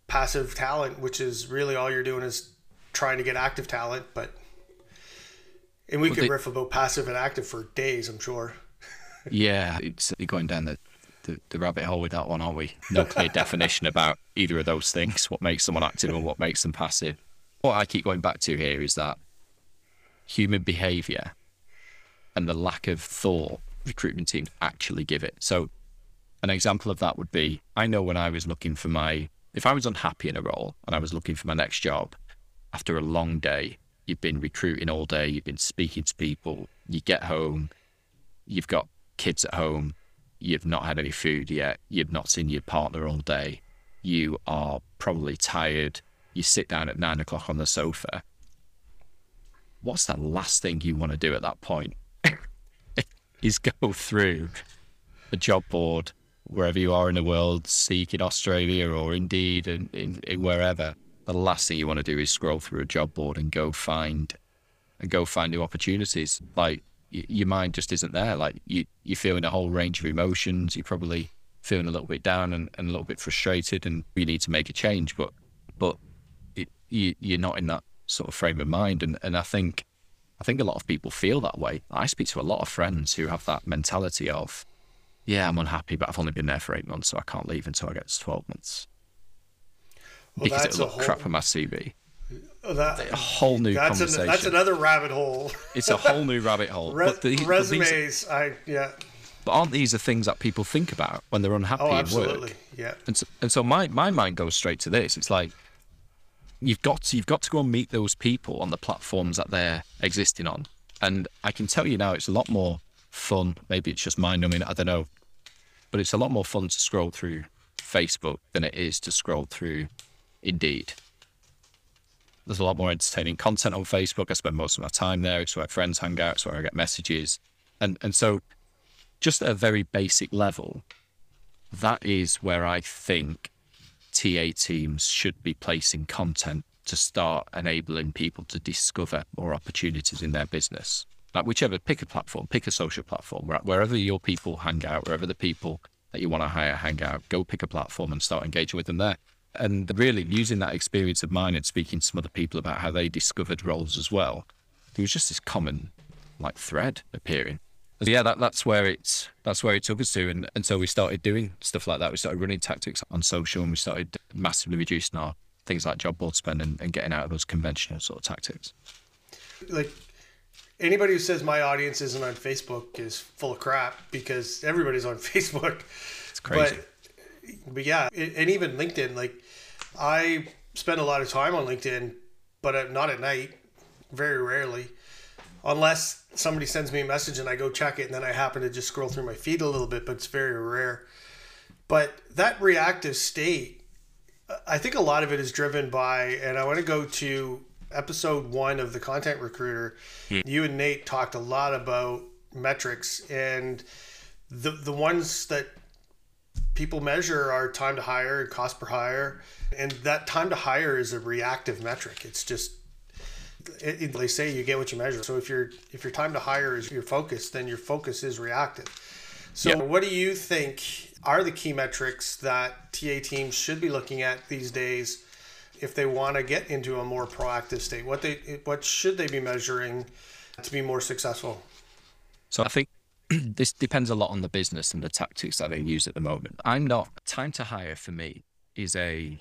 passive 0.07 0.53
talent 0.53 0.99
which 0.99 1.21
is 1.21 1.47
really 1.47 1.75
all 1.75 1.89
you're 1.89 2.03
doing 2.03 2.23
is 2.23 2.49
trying 2.91 3.17
to 3.17 3.23
get 3.23 3.35
active 3.35 3.67
talent 3.67 4.05
but 4.13 4.31
and 5.89 6.01
we 6.01 6.09
well, 6.09 6.15
could 6.15 6.23
they, 6.25 6.29
riff 6.29 6.45
about 6.45 6.69
passive 6.69 7.07
and 7.07 7.17
active 7.17 7.47
for 7.47 7.69
days 7.75 8.09
i'm 8.09 8.19
sure. 8.19 8.53
Yeah 9.31 9.79
it's 9.81 10.13
going 10.27 10.47
down 10.47 10.65
the 10.65 10.77
the, 11.23 11.39
the 11.49 11.59
rabbit 11.59 11.85
hole 11.85 11.99
with 11.99 12.11
that 12.11 12.27
one, 12.27 12.41
aren't 12.41 12.57
we? 12.57 12.73
No 12.91 13.05
clear 13.05 13.27
definition 13.33 13.87
about 13.87 14.17
either 14.35 14.59
of 14.59 14.65
those 14.65 14.91
things, 14.91 15.29
what 15.29 15.41
makes 15.41 15.63
someone 15.63 15.83
active 15.83 16.09
and 16.09 16.23
what 16.23 16.39
makes 16.39 16.63
them 16.63 16.73
passive. 16.73 17.17
What 17.61 17.73
I 17.73 17.85
keep 17.85 18.05
going 18.05 18.21
back 18.21 18.39
to 18.41 18.57
here 18.57 18.81
is 18.81 18.95
that 18.95 19.17
human 20.25 20.63
behavior 20.63 21.33
and 22.35 22.47
the 22.47 22.53
lack 22.53 22.87
of 22.87 23.01
thought 23.01 23.59
recruitment 23.85 24.27
teams 24.27 24.49
actually 24.61 25.03
give 25.03 25.23
it. 25.23 25.35
So, 25.39 25.69
an 26.41 26.49
example 26.49 26.91
of 26.91 26.99
that 26.99 27.17
would 27.17 27.31
be 27.31 27.61
I 27.75 27.87
know 27.87 28.01
when 28.01 28.17
I 28.17 28.29
was 28.29 28.45
looking 28.47 28.75
for 28.75 28.89
my, 28.89 29.29
if 29.53 29.65
I 29.65 29.73
was 29.73 29.85
unhappy 29.85 30.29
in 30.29 30.35
a 30.35 30.41
role 30.41 30.75
and 30.85 30.95
I 30.95 30.99
was 30.99 31.13
looking 31.13 31.35
for 31.35 31.47
my 31.47 31.53
next 31.53 31.79
job 31.79 32.15
after 32.73 32.97
a 32.97 33.01
long 33.01 33.39
day, 33.39 33.77
you've 34.05 34.21
been 34.21 34.41
recruiting 34.41 34.89
all 34.89 35.05
day, 35.05 35.27
you've 35.27 35.43
been 35.43 35.57
speaking 35.57 36.03
to 36.03 36.15
people, 36.15 36.67
you 36.89 36.99
get 36.99 37.23
home, 37.25 37.69
you've 38.45 38.67
got 38.67 38.87
kids 39.17 39.45
at 39.45 39.53
home, 39.53 39.95
you've 40.43 40.65
not 40.65 40.83
had 40.83 40.99
any 40.99 41.11
food 41.11 41.49
yet, 41.49 41.79
you've 41.89 42.11
not 42.11 42.29
seen 42.29 42.49
your 42.49 42.61
partner 42.61 43.07
all 43.07 43.17
day, 43.17 43.61
you 44.01 44.37
are 44.45 44.81
probably 44.97 45.37
tired, 45.37 46.01
you 46.33 46.43
sit 46.43 46.67
down 46.67 46.89
at 46.89 46.99
nine 46.99 47.19
o'clock 47.19 47.49
on 47.49 47.57
the 47.57 47.65
sofa. 47.65 48.21
What's 49.81 50.05
the 50.05 50.19
last 50.19 50.61
thing 50.61 50.81
you 50.81 50.95
want 50.95 51.11
to 51.13 51.17
do 51.17 51.33
at 51.33 51.41
that 51.41 51.61
point? 51.61 51.93
is 53.41 53.57
go 53.59 53.93
through 53.93 54.49
a 55.31 55.37
job 55.37 55.63
board 55.69 56.11
wherever 56.43 56.77
you 56.77 56.93
are 56.93 57.09
in 57.09 57.15
the 57.15 57.23
world, 57.23 57.65
Seek 57.67 58.13
in 58.13 58.21
Australia 58.21 58.89
or 58.89 59.13
indeed 59.13 59.67
in, 59.67 59.89
in, 59.93 60.19
in 60.27 60.41
wherever. 60.41 60.95
The 61.25 61.33
last 61.33 61.67
thing 61.67 61.77
you 61.77 61.87
want 61.87 61.97
to 61.97 62.03
do 62.03 62.19
is 62.19 62.29
scroll 62.29 62.59
through 62.59 62.81
a 62.81 62.85
job 62.85 63.13
board 63.13 63.37
and 63.37 63.49
go 63.49 63.71
find 63.71 64.33
and 64.99 65.09
go 65.09 65.23
find 65.23 65.51
new 65.51 65.63
opportunities. 65.63 66.41
Like 66.55 66.83
your 67.13 67.47
mind 67.47 67.73
just 67.73 67.91
isn't 67.91 68.13
there. 68.13 68.35
Like 68.35 68.61
you, 68.65 68.85
you're 69.03 69.15
feeling 69.15 69.45
a 69.45 69.49
whole 69.49 69.69
range 69.69 69.99
of 69.99 70.05
emotions. 70.05 70.75
You're 70.75 70.83
probably 70.83 71.29
feeling 71.61 71.87
a 71.87 71.91
little 71.91 72.07
bit 72.07 72.23
down 72.23 72.53
and, 72.53 72.69
and 72.77 72.89
a 72.89 72.91
little 72.91 73.05
bit 73.05 73.19
frustrated, 73.19 73.85
and 73.85 74.03
you 74.15 74.25
need 74.25 74.41
to 74.41 74.51
make 74.51 74.69
a 74.69 74.73
change. 74.73 75.15
But 75.15 75.31
but 75.77 75.97
it, 76.55 76.69
you, 76.89 77.15
you're 77.19 77.39
not 77.39 77.57
in 77.57 77.67
that 77.67 77.83
sort 78.07 78.27
of 78.27 78.33
frame 78.33 78.59
of 78.59 78.67
mind. 78.67 79.03
And 79.03 79.17
and 79.21 79.37
I 79.37 79.43
think 79.43 79.85
I 80.41 80.43
think 80.43 80.59
a 80.59 80.63
lot 80.63 80.75
of 80.75 80.87
people 80.87 81.11
feel 81.11 81.39
that 81.41 81.59
way. 81.59 81.81
I 81.91 82.05
speak 82.07 82.27
to 82.29 82.41
a 82.41 82.43
lot 82.43 82.61
of 82.61 82.67
friends 82.67 83.15
who 83.15 83.27
have 83.27 83.45
that 83.45 83.67
mentality 83.67 84.29
of, 84.29 84.65
yeah, 85.25 85.47
I'm 85.47 85.57
unhappy, 85.57 85.95
but 85.95 86.09
I've 86.09 86.19
only 86.19 86.31
been 86.31 86.47
there 86.47 86.59
for 86.59 86.75
eight 86.75 86.87
months, 86.87 87.09
so 87.09 87.17
I 87.17 87.23
can't 87.25 87.47
leave 87.47 87.67
until 87.67 87.89
I 87.89 87.93
get 87.93 88.07
to 88.07 88.19
twelve 88.19 88.47
months. 88.49 88.87
Well, 90.35 90.45
because 90.45 90.65
it'll 90.65 90.85
look 90.85 90.89
whole... 90.95 91.03
crap 91.03 91.25
on 91.25 91.31
my 91.31 91.39
CV. 91.39 91.93
Oh, 92.65 92.73
that, 92.73 93.11
a 93.11 93.15
whole 93.15 93.59
new 93.59 93.73
that's 93.73 93.99
conversation. 93.99 94.21
An, 94.21 94.27
that's 94.27 94.45
another 94.45 94.75
rabbit 94.75 95.11
hole. 95.11 95.51
it's 95.75 95.89
a 95.89 95.97
whole 95.97 96.23
new 96.23 96.39
rabbit 96.39 96.69
hole. 96.69 96.93
Re- 96.93 97.07
but 97.07 97.21
the, 97.21 97.35
resumes, 97.45 97.89
these, 97.89 98.27
I 98.29 98.53
yeah. 98.65 98.91
But 99.43 99.51
aren't 99.51 99.71
these 99.71 99.91
the 99.91 99.99
things 99.99 100.25
that 100.27 100.39
people 100.39 100.63
think 100.63 100.93
about 100.93 101.23
when 101.29 101.41
they're 101.41 101.55
unhappy 101.55 101.83
oh, 101.83 101.91
absolutely. 101.91 102.35
in 102.35 102.41
work? 102.41 102.53
Yeah. 102.77 102.93
And 103.07 103.17
so, 103.17 103.27
and 103.41 103.51
so 103.51 103.63
my, 103.63 103.89
my 103.89 104.11
mind 104.11 104.37
goes 104.37 104.55
straight 104.55 104.79
to 104.81 104.89
this. 104.89 105.17
It's 105.17 105.29
like 105.29 105.51
you've 106.61 106.81
got 106.81 107.01
to, 107.03 107.17
you've 107.17 107.25
got 107.25 107.41
to 107.41 107.49
go 107.49 107.59
and 107.59 107.69
meet 107.69 107.89
those 107.89 108.15
people 108.15 108.59
on 108.61 108.69
the 108.69 108.77
platforms 108.77 109.35
that 109.35 109.51
they're 109.51 109.83
existing 110.01 110.47
on. 110.47 110.65
And 111.01 111.27
I 111.43 111.51
can 111.51 111.67
tell 111.67 111.85
you 111.85 111.97
now, 111.97 112.13
it's 112.13 112.29
a 112.29 112.31
lot 112.31 112.49
more 112.49 112.79
fun. 113.09 113.57
Maybe 113.67 113.91
it's 113.91 114.01
just 114.01 114.17
mind 114.17 114.41
numbing. 114.41 114.63
I 114.63 114.71
don't 114.71 114.85
know, 114.85 115.07
but 115.91 115.99
it's 115.99 116.13
a 116.13 116.17
lot 116.17 116.31
more 116.31 116.45
fun 116.45 116.69
to 116.69 116.79
scroll 116.79 117.11
through 117.11 117.43
Facebook 117.77 118.37
than 118.53 118.63
it 118.63 118.73
is 118.73 119.01
to 119.01 119.11
scroll 119.11 119.45
through 119.49 119.87
Indeed. 120.43 120.93
There's 122.45 122.59
a 122.59 122.65
lot 122.65 122.77
more 122.77 122.91
entertaining 122.91 123.37
content 123.37 123.73
on 123.73 123.85
Facebook. 123.85 124.29
I 124.29 124.33
spend 124.33 124.55
most 124.55 124.77
of 124.77 124.81
my 124.81 124.89
time 124.89 125.21
there. 125.21 125.41
It's 125.41 125.55
where 125.55 125.67
friends 125.67 125.99
hang 125.99 126.19
out. 126.19 126.35
It's 126.35 126.45
where 126.45 126.55
I 126.55 126.61
get 126.61 126.73
messages. 126.73 127.39
And, 127.79 127.97
and 128.01 128.13
so, 128.13 128.41
just 129.21 129.41
at 129.41 129.49
a 129.49 129.53
very 129.53 129.83
basic 129.83 130.33
level, 130.33 130.83
that 131.71 132.05
is 132.05 132.37
where 132.37 132.65
I 132.65 132.81
think 132.81 133.49
TA 134.11 134.51
teams 134.55 135.07
should 135.07 135.41
be 135.41 135.53
placing 135.53 136.05
content 136.05 136.65
to 136.85 136.97
start 136.97 137.47
enabling 137.55 138.11
people 138.11 138.43
to 138.45 138.59
discover 138.59 139.23
more 139.37 139.53
opportunities 139.53 140.21
in 140.21 140.33
their 140.33 140.45
business. 140.45 141.05
Like 141.33 141.45
whichever, 141.45 141.79
pick 141.79 142.01
a 142.01 142.05
platform, 142.05 142.47
pick 142.47 142.67
a 142.67 142.71
social 142.71 143.03
platform, 143.03 143.47
wherever 143.63 143.97
your 143.97 144.19
people 144.19 144.57
hang 144.57 144.85
out, 144.85 145.05
wherever 145.05 145.25
the 145.25 145.33
people 145.33 145.81
that 146.11 146.21
you 146.21 146.29
want 146.29 146.43
to 146.43 146.49
hire 146.49 146.75
hang 146.75 147.01
out, 147.01 147.23
go 147.29 147.43
pick 147.43 147.63
a 147.63 147.67
platform 147.67 148.11
and 148.11 148.21
start 148.21 148.43
engaging 148.43 148.77
with 148.77 148.85
them 148.85 148.97
there 148.97 149.17
and 149.55 149.91
really 149.97 150.23
using 150.23 150.59
that 150.59 150.73
experience 150.73 151.23
of 151.23 151.31
mine 151.31 151.55
and 151.55 151.65
speaking 151.65 151.99
to 151.99 152.05
some 152.05 152.19
other 152.19 152.29
people 152.29 152.59
about 152.59 152.79
how 152.79 152.91
they 152.91 153.09
discovered 153.09 153.65
roles 153.65 153.97
as 153.97 154.11
well, 154.11 154.45
there 154.93 155.03
was 155.03 155.11
just 155.11 155.29
this 155.29 155.39
common 155.39 155.91
like 156.39 156.57
thread 156.57 157.01
appearing. 157.13 157.59
And 157.99 158.09
yeah, 158.09 158.23
that, 158.23 158.39
that's 158.39 158.65
where 158.65 158.85
it's 158.85 159.29
that's 159.43 159.63
where 159.63 159.75
it 159.75 159.83
took 159.83 160.01
us 160.01 160.11
to, 160.13 160.29
and, 160.29 160.49
and 160.55 160.65
so 160.65 160.77
we 160.77 160.87
started 160.87 161.21
doing 161.21 161.53
stuff 161.61 161.87
like 161.87 161.99
that. 161.99 162.11
We 162.11 162.17
started 162.17 162.41
running 162.41 162.59
tactics 162.59 163.03
on 163.09 163.21
social, 163.21 163.61
and 163.61 163.71
we 163.71 163.77
started 163.77 164.17
massively 164.33 164.77
reducing 164.77 165.17
our 165.17 165.35
things 165.65 165.85
like 165.85 165.99
job 165.99 166.17
board 166.17 166.35
spend 166.35 166.61
and, 166.61 166.81
and 166.81 166.91
getting 166.91 167.13
out 167.13 167.23
of 167.23 167.29
those 167.29 167.45
conventional 167.45 167.99
sort 167.99 168.19
of 168.19 168.25
tactics. 168.25 168.73
Like 169.69 169.89
anybody 170.79 171.13
who 171.13 171.19
says 171.19 171.43
my 171.43 171.61
audience 171.61 172.01
isn't 172.01 172.23
on 172.23 172.33
Facebook 172.33 172.99
is 172.99 173.19
full 173.19 173.53
of 173.53 173.59
crap 173.59 173.95
because 174.11 174.63
everybody's 174.63 175.05
on 175.05 175.15
Facebook. 175.17 175.81
It's 176.29 176.39
crazy. 176.39 176.75
But, 176.75 177.73
but 177.73 177.85
yeah, 177.85 178.09
and 178.13 178.49
even 178.49 178.77
LinkedIn, 178.77 179.15
like 179.15 179.33
I 179.99 180.47
spend 180.73 180.99
a 180.99 181.03
lot 181.03 181.21
of 181.21 181.29
time 181.29 181.55
on 181.55 181.65
LinkedIn, 181.65 182.15
but 182.61 182.91
not 182.91 183.09
at 183.09 183.19
night, 183.19 183.51
very 184.11 184.41
rarely, 184.41 184.87
unless 185.63 186.23
somebody 186.35 186.65
sends 186.65 186.91
me 186.91 187.01
a 187.01 187.05
message 187.05 187.39
and 187.39 187.47
I 187.47 187.55
go 187.55 187.69
check 187.69 187.99
it, 187.99 188.05
and 188.05 188.13
then 188.13 188.23
I 188.23 188.31
happen 188.31 188.61
to 188.61 188.69
just 188.69 188.87
scroll 188.87 189.09
through 189.09 189.25
my 189.25 189.33
feed 189.33 189.61
a 189.61 189.69
little 189.69 189.87
bit, 189.87 190.05
but 190.05 190.13
it's 190.13 190.27
very 190.27 190.59
rare. 190.59 191.05
But 191.87 192.13
that 192.35 192.61
reactive 192.61 193.15
state, 193.15 193.81
I 194.67 194.77
think 194.77 194.95
a 194.95 195.01
lot 195.01 195.23
of 195.23 195.31
it 195.31 195.39
is 195.39 195.51
driven 195.51 195.89
by, 195.89 196.39
and 196.43 196.57
I 196.57 196.65
want 196.65 196.79
to 196.79 196.85
go 196.85 197.05
to 197.05 197.61
episode 197.91 198.51
one 198.51 198.79
of 198.79 198.93
the 198.93 198.99
Content 198.99 199.39
Recruiter. 199.39 199.95
Hmm. 200.29 200.41
You 200.45 200.63
and 200.63 200.77
Nate 200.77 201.05
talked 201.05 201.35
a 201.35 201.39
lot 201.39 201.73
about 201.73 202.23
metrics 202.53 203.19
and 203.31 203.83
the 204.49 204.71
the 204.71 204.91
ones 204.91 205.47
that 205.47 205.67
people 206.75 207.01
measure 207.01 207.51
our 207.51 207.71
time 207.71 207.95
to 207.95 208.01
hire 208.01 208.41
and 208.41 208.49
cost 208.49 208.79
per 208.79 208.87
hire 208.87 209.41
and 209.77 209.91
that 210.03 210.27
time 210.27 210.49
to 210.49 210.55
hire 210.55 210.97
is 210.97 211.13
a 211.13 211.19
reactive 211.19 211.83
metric. 211.83 212.25
It's 212.25 212.43
just 212.43 212.73
it, 213.81 214.01
it, 214.01 214.13
they 214.13 214.27
say 214.27 214.51
you 214.51 214.63
get 214.63 214.77
what 214.77 214.91
you 214.91 214.97
measure. 214.97 215.23
So 215.23 215.37
if 215.37 215.49
your 215.49 215.69
if 215.91 216.03
your 216.03 216.11
time 216.11 216.33
to 216.33 216.39
hire 216.39 216.75
is 216.75 216.91
your 216.91 217.01
focus 217.01 217.49
then 217.49 217.67
your 217.67 217.77
focus 217.77 218.23
is 218.23 218.39
reactive. 218.39 218.85
So 219.53 219.69
yeah. 219.69 219.75
what 219.75 220.03
do 220.03 220.09
you 220.09 220.33
think 220.33 220.81
are 221.23 221.43
the 221.43 221.51
key 221.51 221.73
metrics 221.73 222.35
that 222.37 222.91
ta 222.91 223.19
teams 223.23 223.53
should 223.53 223.79
be 223.79 223.89
looking 223.89 224.21
at 224.21 224.47
these 224.49 224.71
days 224.71 225.23
if 225.79 225.95
they 225.95 226.05
want 226.05 226.35
to 226.35 226.43
get 226.43 226.69
into 226.69 226.99
a 226.99 227.05
more 227.05 227.27
proactive 227.27 227.81
state? 227.81 228.05
What 228.05 228.21
they 228.21 228.59
what 228.65 228.83
should 228.83 229.17
they 229.17 229.27
be 229.27 229.39
measuring 229.39 230.05
to 230.61 230.71
be 230.71 230.81
more 230.81 231.01
successful? 231.01 231.61
So 232.49 232.63
i 232.63 232.67
think 232.67 232.87
this 233.55 233.73
depends 233.73 234.09
a 234.09 234.15
lot 234.15 234.29
on 234.29 234.41
the 234.41 234.49
business 234.49 234.93
and 234.93 235.03
the 235.03 235.09
tactics 235.09 235.57
that 235.57 235.69
they 235.69 235.79
use 235.79 236.07
at 236.07 236.13
the 236.13 236.21
moment. 236.21 236.59
I'm 236.65 236.85
not 236.85 237.09
time 237.25 237.51
to 237.53 237.65
hire 237.65 237.95
for 237.95 238.11
me 238.11 238.43
is 238.75 238.95
a 238.95 239.39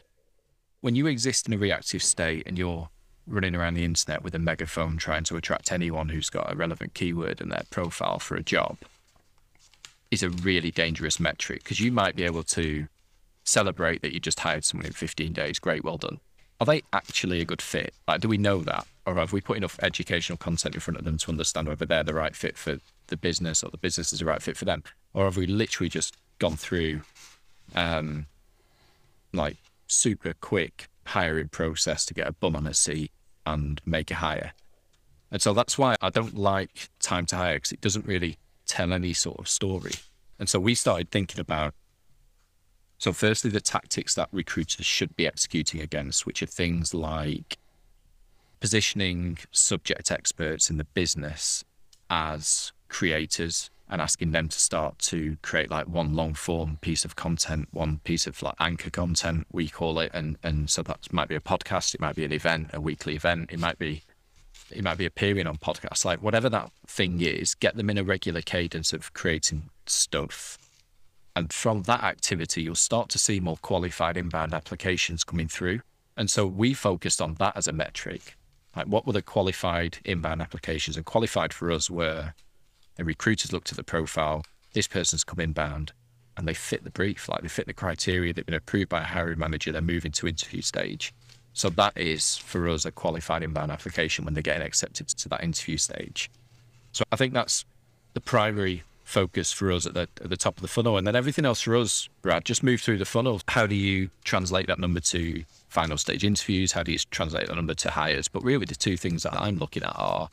when 0.80 0.94
you 0.94 1.06
exist 1.06 1.46
in 1.46 1.54
a 1.54 1.58
reactive 1.58 2.02
state 2.02 2.42
and 2.46 2.58
you're 2.58 2.88
running 3.26 3.54
around 3.54 3.74
the 3.74 3.84
internet 3.84 4.22
with 4.22 4.34
a 4.34 4.38
megaphone 4.38 4.96
trying 4.96 5.24
to 5.24 5.36
attract 5.36 5.70
anyone 5.70 6.08
who's 6.08 6.28
got 6.28 6.52
a 6.52 6.56
relevant 6.56 6.92
keyword 6.94 7.40
in 7.40 7.48
their 7.50 7.62
profile 7.70 8.18
for 8.18 8.34
a 8.34 8.42
job 8.42 8.78
is 10.10 10.22
a 10.22 10.28
really 10.28 10.70
dangerous 10.70 11.20
metric 11.20 11.62
because 11.62 11.80
you 11.80 11.92
might 11.92 12.16
be 12.16 12.24
able 12.24 12.42
to 12.42 12.86
celebrate 13.44 14.02
that 14.02 14.12
you 14.12 14.20
just 14.20 14.40
hired 14.40 14.64
someone 14.64 14.86
in 14.86 14.92
15 14.92 15.32
days. 15.32 15.58
Great, 15.58 15.84
well 15.84 15.96
done. 15.96 16.20
Are 16.60 16.66
they 16.66 16.82
actually 16.92 17.40
a 17.40 17.44
good 17.44 17.62
fit? 17.62 17.94
Like, 18.06 18.20
do 18.20 18.28
we 18.28 18.38
know 18.38 18.60
that? 18.60 18.86
Or 19.06 19.14
have 19.16 19.32
we 19.32 19.40
put 19.40 19.56
enough 19.56 19.78
educational 19.82 20.36
content 20.36 20.74
in 20.74 20.80
front 20.80 20.98
of 20.98 21.04
them 21.04 21.18
to 21.18 21.30
understand 21.30 21.66
whether 21.66 21.86
they're 21.86 22.04
the 22.04 22.14
right 22.14 22.36
fit 22.36 22.56
for 22.56 22.78
the 23.12 23.16
business 23.16 23.62
or 23.62 23.70
the 23.70 23.78
business 23.78 24.12
is 24.12 24.18
the 24.18 24.24
right 24.24 24.42
fit 24.42 24.56
for 24.56 24.64
them? 24.64 24.82
Or 25.14 25.24
have 25.24 25.36
we 25.36 25.46
literally 25.46 25.88
just 25.88 26.16
gone 26.38 26.56
through 26.56 27.02
um, 27.74 28.26
like 29.32 29.56
super 29.86 30.34
quick 30.40 30.88
hiring 31.06 31.48
process 31.48 32.04
to 32.06 32.14
get 32.14 32.26
a 32.26 32.32
bum 32.32 32.56
on 32.56 32.66
a 32.66 32.74
seat 32.74 33.10
and 33.46 33.80
make 33.84 34.10
a 34.10 34.16
hire. 34.16 34.52
And 35.30 35.40
so 35.40 35.52
that's 35.52 35.78
why 35.78 35.96
I 36.00 36.10
don't 36.10 36.36
like 36.36 36.88
time 37.00 37.26
to 37.26 37.36
hire 37.36 37.56
because 37.56 37.72
it 37.72 37.80
doesn't 37.80 38.06
really 38.06 38.38
tell 38.66 38.92
any 38.92 39.12
sort 39.12 39.38
of 39.38 39.48
story. 39.48 39.92
And 40.38 40.48
so 40.48 40.58
we 40.58 40.74
started 40.74 41.10
thinking 41.10 41.40
about 41.40 41.74
so 42.98 43.12
firstly 43.12 43.50
the 43.50 43.60
tactics 43.60 44.14
that 44.14 44.28
recruiters 44.30 44.86
should 44.86 45.16
be 45.16 45.26
executing 45.26 45.80
against, 45.80 46.24
which 46.26 46.42
are 46.42 46.46
things 46.46 46.94
like 46.94 47.58
positioning 48.60 49.38
subject 49.50 50.12
experts 50.12 50.70
in 50.70 50.76
the 50.76 50.84
business 50.84 51.64
as 52.10 52.72
creators 52.92 53.70
and 53.88 54.00
asking 54.00 54.30
them 54.30 54.48
to 54.48 54.58
start 54.58 54.98
to 54.98 55.36
create 55.42 55.70
like 55.70 55.88
one 55.88 56.14
long 56.14 56.34
form 56.34 56.78
piece 56.80 57.04
of 57.04 57.16
content, 57.16 57.68
one 57.72 57.98
piece 58.04 58.26
of 58.26 58.40
like 58.42 58.54
anchor 58.60 58.90
content, 58.90 59.46
we 59.50 59.68
call 59.68 59.98
it. 59.98 60.10
And 60.14 60.38
and 60.42 60.70
so 60.70 60.82
that 60.82 61.12
might 61.12 61.28
be 61.28 61.34
a 61.34 61.40
podcast, 61.40 61.94
it 61.94 62.00
might 62.00 62.16
be 62.16 62.24
an 62.24 62.32
event, 62.32 62.70
a 62.72 62.80
weekly 62.80 63.16
event, 63.16 63.50
it 63.52 63.58
might 63.58 63.78
be 63.78 64.02
it 64.70 64.82
might 64.82 64.96
be 64.96 65.04
appearing 65.06 65.46
on 65.46 65.56
podcasts, 65.56 66.04
like 66.04 66.22
whatever 66.22 66.48
that 66.48 66.70
thing 66.86 67.20
is, 67.20 67.54
get 67.54 67.76
them 67.76 67.90
in 67.90 67.98
a 67.98 68.04
regular 68.04 68.40
cadence 68.40 68.92
of 68.92 69.12
creating 69.12 69.68
stuff. 69.86 70.58
And 71.34 71.52
from 71.52 71.82
that 71.82 72.02
activity, 72.02 72.62
you'll 72.62 72.74
start 72.74 73.08
to 73.10 73.18
see 73.18 73.40
more 73.40 73.56
qualified 73.56 74.16
inbound 74.16 74.54
applications 74.54 75.24
coming 75.24 75.48
through. 75.48 75.80
And 76.16 76.30
so 76.30 76.46
we 76.46 76.74
focused 76.74 77.20
on 77.20 77.34
that 77.34 77.56
as 77.56 77.66
a 77.66 77.72
metric. 77.72 78.36
Like 78.76 78.86
what 78.86 79.06
were 79.06 79.12
the 79.12 79.22
qualified 79.22 79.98
inbound 80.04 80.40
applications? 80.40 80.96
And 80.96 81.04
qualified 81.04 81.52
for 81.52 81.70
us 81.70 81.90
were 81.90 82.32
the 82.96 83.04
recruiters 83.04 83.52
looked 83.52 83.70
at 83.70 83.76
the 83.76 83.84
profile. 83.84 84.44
This 84.72 84.88
person's 84.88 85.24
come 85.24 85.40
inbound 85.40 85.92
and 86.36 86.48
they 86.48 86.54
fit 86.54 86.84
the 86.84 86.90
brief, 86.90 87.28
like 87.28 87.42
they 87.42 87.48
fit 87.48 87.66
the 87.66 87.74
criteria. 87.74 88.32
They've 88.32 88.46
been 88.46 88.54
approved 88.54 88.88
by 88.88 89.00
a 89.00 89.04
hiring 89.04 89.38
manager. 89.38 89.72
They're 89.72 89.82
moving 89.82 90.12
to 90.12 90.28
interview 90.28 90.62
stage. 90.62 91.12
So 91.52 91.68
that 91.70 91.96
is 91.96 92.38
for 92.38 92.68
us 92.68 92.84
a 92.84 92.92
qualified 92.92 93.42
inbound 93.42 93.70
application 93.70 94.24
when 94.24 94.34
they're 94.34 94.42
getting 94.42 94.66
accepted 94.66 95.08
to 95.08 95.28
that 95.28 95.44
interview 95.44 95.76
stage. 95.76 96.30
So 96.92 97.04
I 97.12 97.16
think 97.16 97.34
that's 97.34 97.64
the 98.14 98.20
primary 98.20 98.82
focus 99.04 99.52
for 99.52 99.70
us 99.70 99.84
at 99.84 99.94
the, 99.94 100.08
at 100.22 100.30
the 100.30 100.36
top 100.36 100.56
of 100.56 100.62
the 100.62 100.68
funnel. 100.68 100.96
And 100.96 101.06
then 101.06 101.14
everything 101.14 101.44
else 101.44 101.60
for 101.60 101.76
us, 101.76 102.08
Brad, 102.22 102.44
just 102.44 102.62
move 102.62 102.80
through 102.80 102.98
the 102.98 103.04
funnel. 103.04 103.42
How 103.48 103.66
do 103.66 103.74
you 103.74 104.08
translate 104.24 104.66
that 104.68 104.78
number 104.78 105.00
to 105.00 105.44
final 105.68 105.98
stage 105.98 106.24
interviews? 106.24 106.72
How 106.72 106.82
do 106.82 106.92
you 106.92 106.98
translate 107.10 107.48
that 107.48 107.56
number 107.56 107.74
to 107.74 107.90
hires? 107.90 108.28
But 108.28 108.42
really, 108.42 108.64
the 108.64 108.74
two 108.74 108.96
things 108.96 109.22
that 109.24 109.34
I'm 109.34 109.58
looking 109.58 109.82
at 109.82 109.92
are 109.94 110.30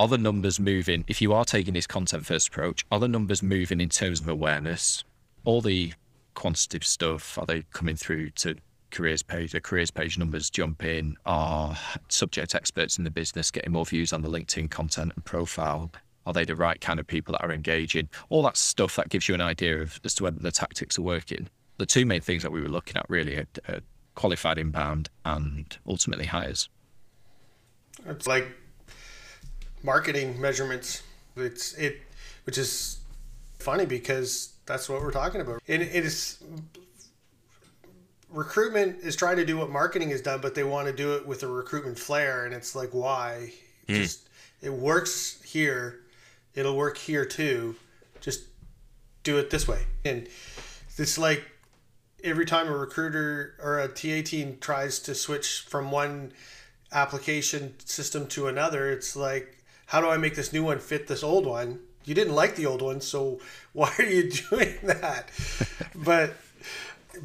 are 0.00 0.08
the 0.08 0.16
numbers 0.16 0.58
moving? 0.58 1.04
If 1.08 1.20
you 1.20 1.34
are 1.34 1.44
taking 1.44 1.74
this 1.74 1.86
content 1.86 2.24
first 2.24 2.48
approach, 2.48 2.86
are 2.90 2.98
the 2.98 3.06
numbers 3.06 3.42
moving 3.42 3.82
in 3.82 3.90
terms 3.90 4.22
of 4.22 4.28
awareness? 4.28 5.04
All 5.44 5.60
the 5.60 5.92
quantitative 6.32 6.86
stuff, 6.86 7.36
are 7.36 7.44
they 7.44 7.64
coming 7.74 7.96
through 7.96 8.30
to 8.30 8.56
careers 8.90 9.22
page? 9.22 9.52
The 9.52 9.60
careers 9.60 9.90
page 9.90 10.16
numbers 10.16 10.48
jump 10.48 10.84
in? 10.84 11.18
Are 11.26 11.76
subject 12.08 12.54
experts 12.54 12.96
in 12.96 13.04
the 13.04 13.10
business 13.10 13.50
getting 13.50 13.72
more 13.72 13.84
views 13.84 14.14
on 14.14 14.22
the 14.22 14.30
LinkedIn 14.30 14.70
content 14.70 15.12
and 15.14 15.22
profile? 15.26 15.92
Are 16.24 16.32
they 16.32 16.46
the 16.46 16.56
right 16.56 16.80
kind 16.80 16.98
of 16.98 17.06
people 17.06 17.32
that 17.32 17.44
are 17.44 17.52
engaging? 17.52 18.08
All 18.30 18.42
that 18.44 18.56
stuff 18.56 18.96
that 18.96 19.10
gives 19.10 19.28
you 19.28 19.34
an 19.34 19.42
idea 19.42 19.82
of 19.82 20.00
as 20.02 20.14
to 20.14 20.22
whether 20.22 20.38
the 20.38 20.50
tactics 20.50 20.98
are 20.98 21.02
working. 21.02 21.50
The 21.76 21.84
two 21.84 22.06
main 22.06 22.22
things 22.22 22.42
that 22.42 22.52
we 22.52 22.62
were 22.62 22.68
looking 22.70 22.96
at 22.96 23.04
really 23.10 23.36
are, 23.36 23.46
are 23.68 23.80
qualified 24.14 24.56
inbound 24.56 25.10
and 25.26 25.76
ultimately 25.86 26.24
hires. 26.24 26.70
It's 28.06 28.26
like 28.26 28.48
marketing 29.82 30.40
measurements. 30.40 31.02
It's 31.36 31.74
it, 31.74 32.00
which 32.44 32.58
is 32.58 32.98
funny 33.58 33.86
because 33.86 34.52
that's 34.66 34.88
what 34.88 35.00
we're 35.02 35.12
talking 35.12 35.40
about. 35.40 35.62
And 35.68 35.82
it 35.82 36.04
is 36.04 36.42
recruitment 38.30 39.00
is 39.02 39.16
trying 39.16 39.36
to 39.36 39.44
do 39.44 39.56
what 39.56 39.70
marketing 39.70 40.10
has 40.10 40.20
done, 40.20 40.40
but 40.40 40.54
they 40.54 40.64
want 40.64 40.86
to 40.86 40.92
do 40.92 41.14
it 41.14 41.26
with 41.26 41.42
a 41.42 41.48
recruitment 41.48 41.98
flair, 41.98 42.44
and 42.44 42.54
it's 42.54 42.74
like 42.74 42.90
why? 42.90 43.52
Mm. 43.88 43.96
Just 43.96 44.28
it 44.62 44.72
works 44.72 45.40
here, 45.44 46.00
it'll 46.54 46.76
work 46.76 46.98
here 46.98 47.24
too. 47.24 47.76
Just 48.20 48.44
do 49.22 49.38
it 49.38 49.50
this 49.50 49.66
way, 49.66 49.82
and 50.04 50.28
it's 50.96 51.18
like 51.18 51.44
every 52.22 52.44
time 52.44 52.68
a 52.68 52.76
recruiter 52.76 53.54
or 53.62 53.78
a 53.78 53.88
TA 53.88 54.22
team 54.22 54.58
tries 54.60 54.98
to 55.00 55.14
switch 55.14 55.64
from 55.68 55.90
one 55.90 56.32
application 56.92 57.74
system 57.84 58.26
to 58.26 58.46
another, 58.46 58.90
it's 58.90 59.16
like 59.16 59.56
how 59.90 60.00
do 60.00 60.08
I 60.08 60.18
make 60.18 60.36
this 60.36 60.52
new 60.52 60.62
one 60.62 60.78
fit 60.78 61.08
this 61.08 61.24
old 61.24 61.46
one? 61.46 61.80
You 62.04 62.14
didn't 62.14 62.36
like 62.36 62.54
the 62.54 62.64
old 62.66 62.80
one, 62.80 63.00
so 63.00 63.40
why 63.72 63.92
are 63.98 64.04
you 64.04 64.30
doing 64.30 64.78
that? 64.84 65.30
but 65.96 66.34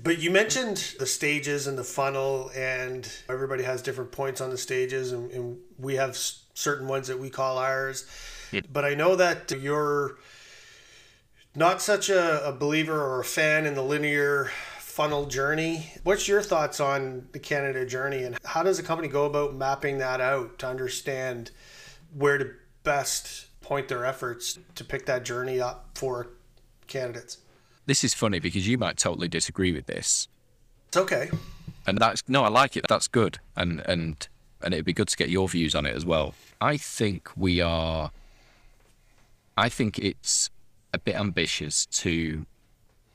but 0.02 0.18
you 0.18 0.32
mentioned 0.32 0.96
the 0.98 1.06
stages 1.06 1.68
and 1.68 1.78
the 1.78 1.84
funnel, 1.84 2.50
and 2.56 3.08
everybody 3.30 3.64
has 3.64 3.84
different 3.84 4.12
points 4.12 4.42
on 4.42 4.50
the 4.50 4.58
stages, 4.58 5.12
and, 5.12 5.30
and 5.32 5.60
we 5.78 5.96
have 5.96 6.18
certain 6.18 6.88
ones 6.88 7.08
that 7.08 7.20
we 7.20 7.30
call 7.30 7.60
ours. 7.60 8.08
But 8.74 8.84
I 8.84 8.96
know 8.96 9.16
that 9.16 9.52
you're 9.52 10.18
not 11.54 11.84
such 11.84 12.10
a, 12.10 12.48
a 12.48 12.52
believer 12.52 13.00
or 13.00 13.20
a 13.20 13.24
fan 13.24 13.68
in 13.68 13.76
the 13.76 13.84
linear 13.84 14.50
funnel 14.80 15.28
journey. 15.28 15.92
What's 16.04 16.28
your 16.28 16.42
thoughts 16.42 16.80
on 16.80 17.28
the 17.32 17.40
candidate 17.40 17.90
journey, 17.90 18.24
and 18.24 18.40
how 18.44 18.64
does 18.64 18.80
a 18.80 18.84
company 18.84 19.08
go 19.08 19.26
about 19.26 19.54
mapping 19.54 20.00
that 20.00 20.20
out 20.20 20.58
to 20.60 20.68
understand? 20.68 21.52
Where 22.18 22.38
to 22.38 22.52
best 22.84 23.48
point 23.62 23.88
their 23.88 24.06
efforts 24.06 24.60
to 24.76 24.84
pick 24.84 25.06
that 25.06 25.26
journey 25.26 25.60
up 25.60 25.90
for 25.96 26.30
candidates. 26.88 27.40
This 27.86 28.04
is 28.04 28.14
funny 28.14 28.40
because 28.40 28.68
you 28.68 28.78
might 28.78 28.98
totally 28.98 29.28
disagree 29.28 29.72
with 29.72 29.86
this. 29.86 30.28
It's 30.88 30.98
okay. 30.98 31.30
And 31.86 31.98
that's 31.98 32.24
no, 32.28 32.44
I 32.44 32.48
like 32.48 32.78
it. 32.78 32.86
That's 32.88 33.08
good. 33.08 33.40
And 33.56 33.82
and 33.82 34.28
and 34.62 34.74
it'd 34.74 34.86
be 34.86 34.94
good 34.94 35.08
to 35.10 35.18
get 35.18 35.30
your 35.30 35.48
views 35.48 35.76
on 35.76 35.86
it 35.86 35.96
as 35.96 36.06
well. 36.06 36.34
I 36.62 36.78
think 36.78 37.30
we 37.36 37.62
are 37.62 38.12
I 39.58 39.70
think 39.70 40.00
it's 40.00 40.50
a 40.94 40.98
bit 40.98 41.16
ambitious 41.16 41.86
to 41.88 42.46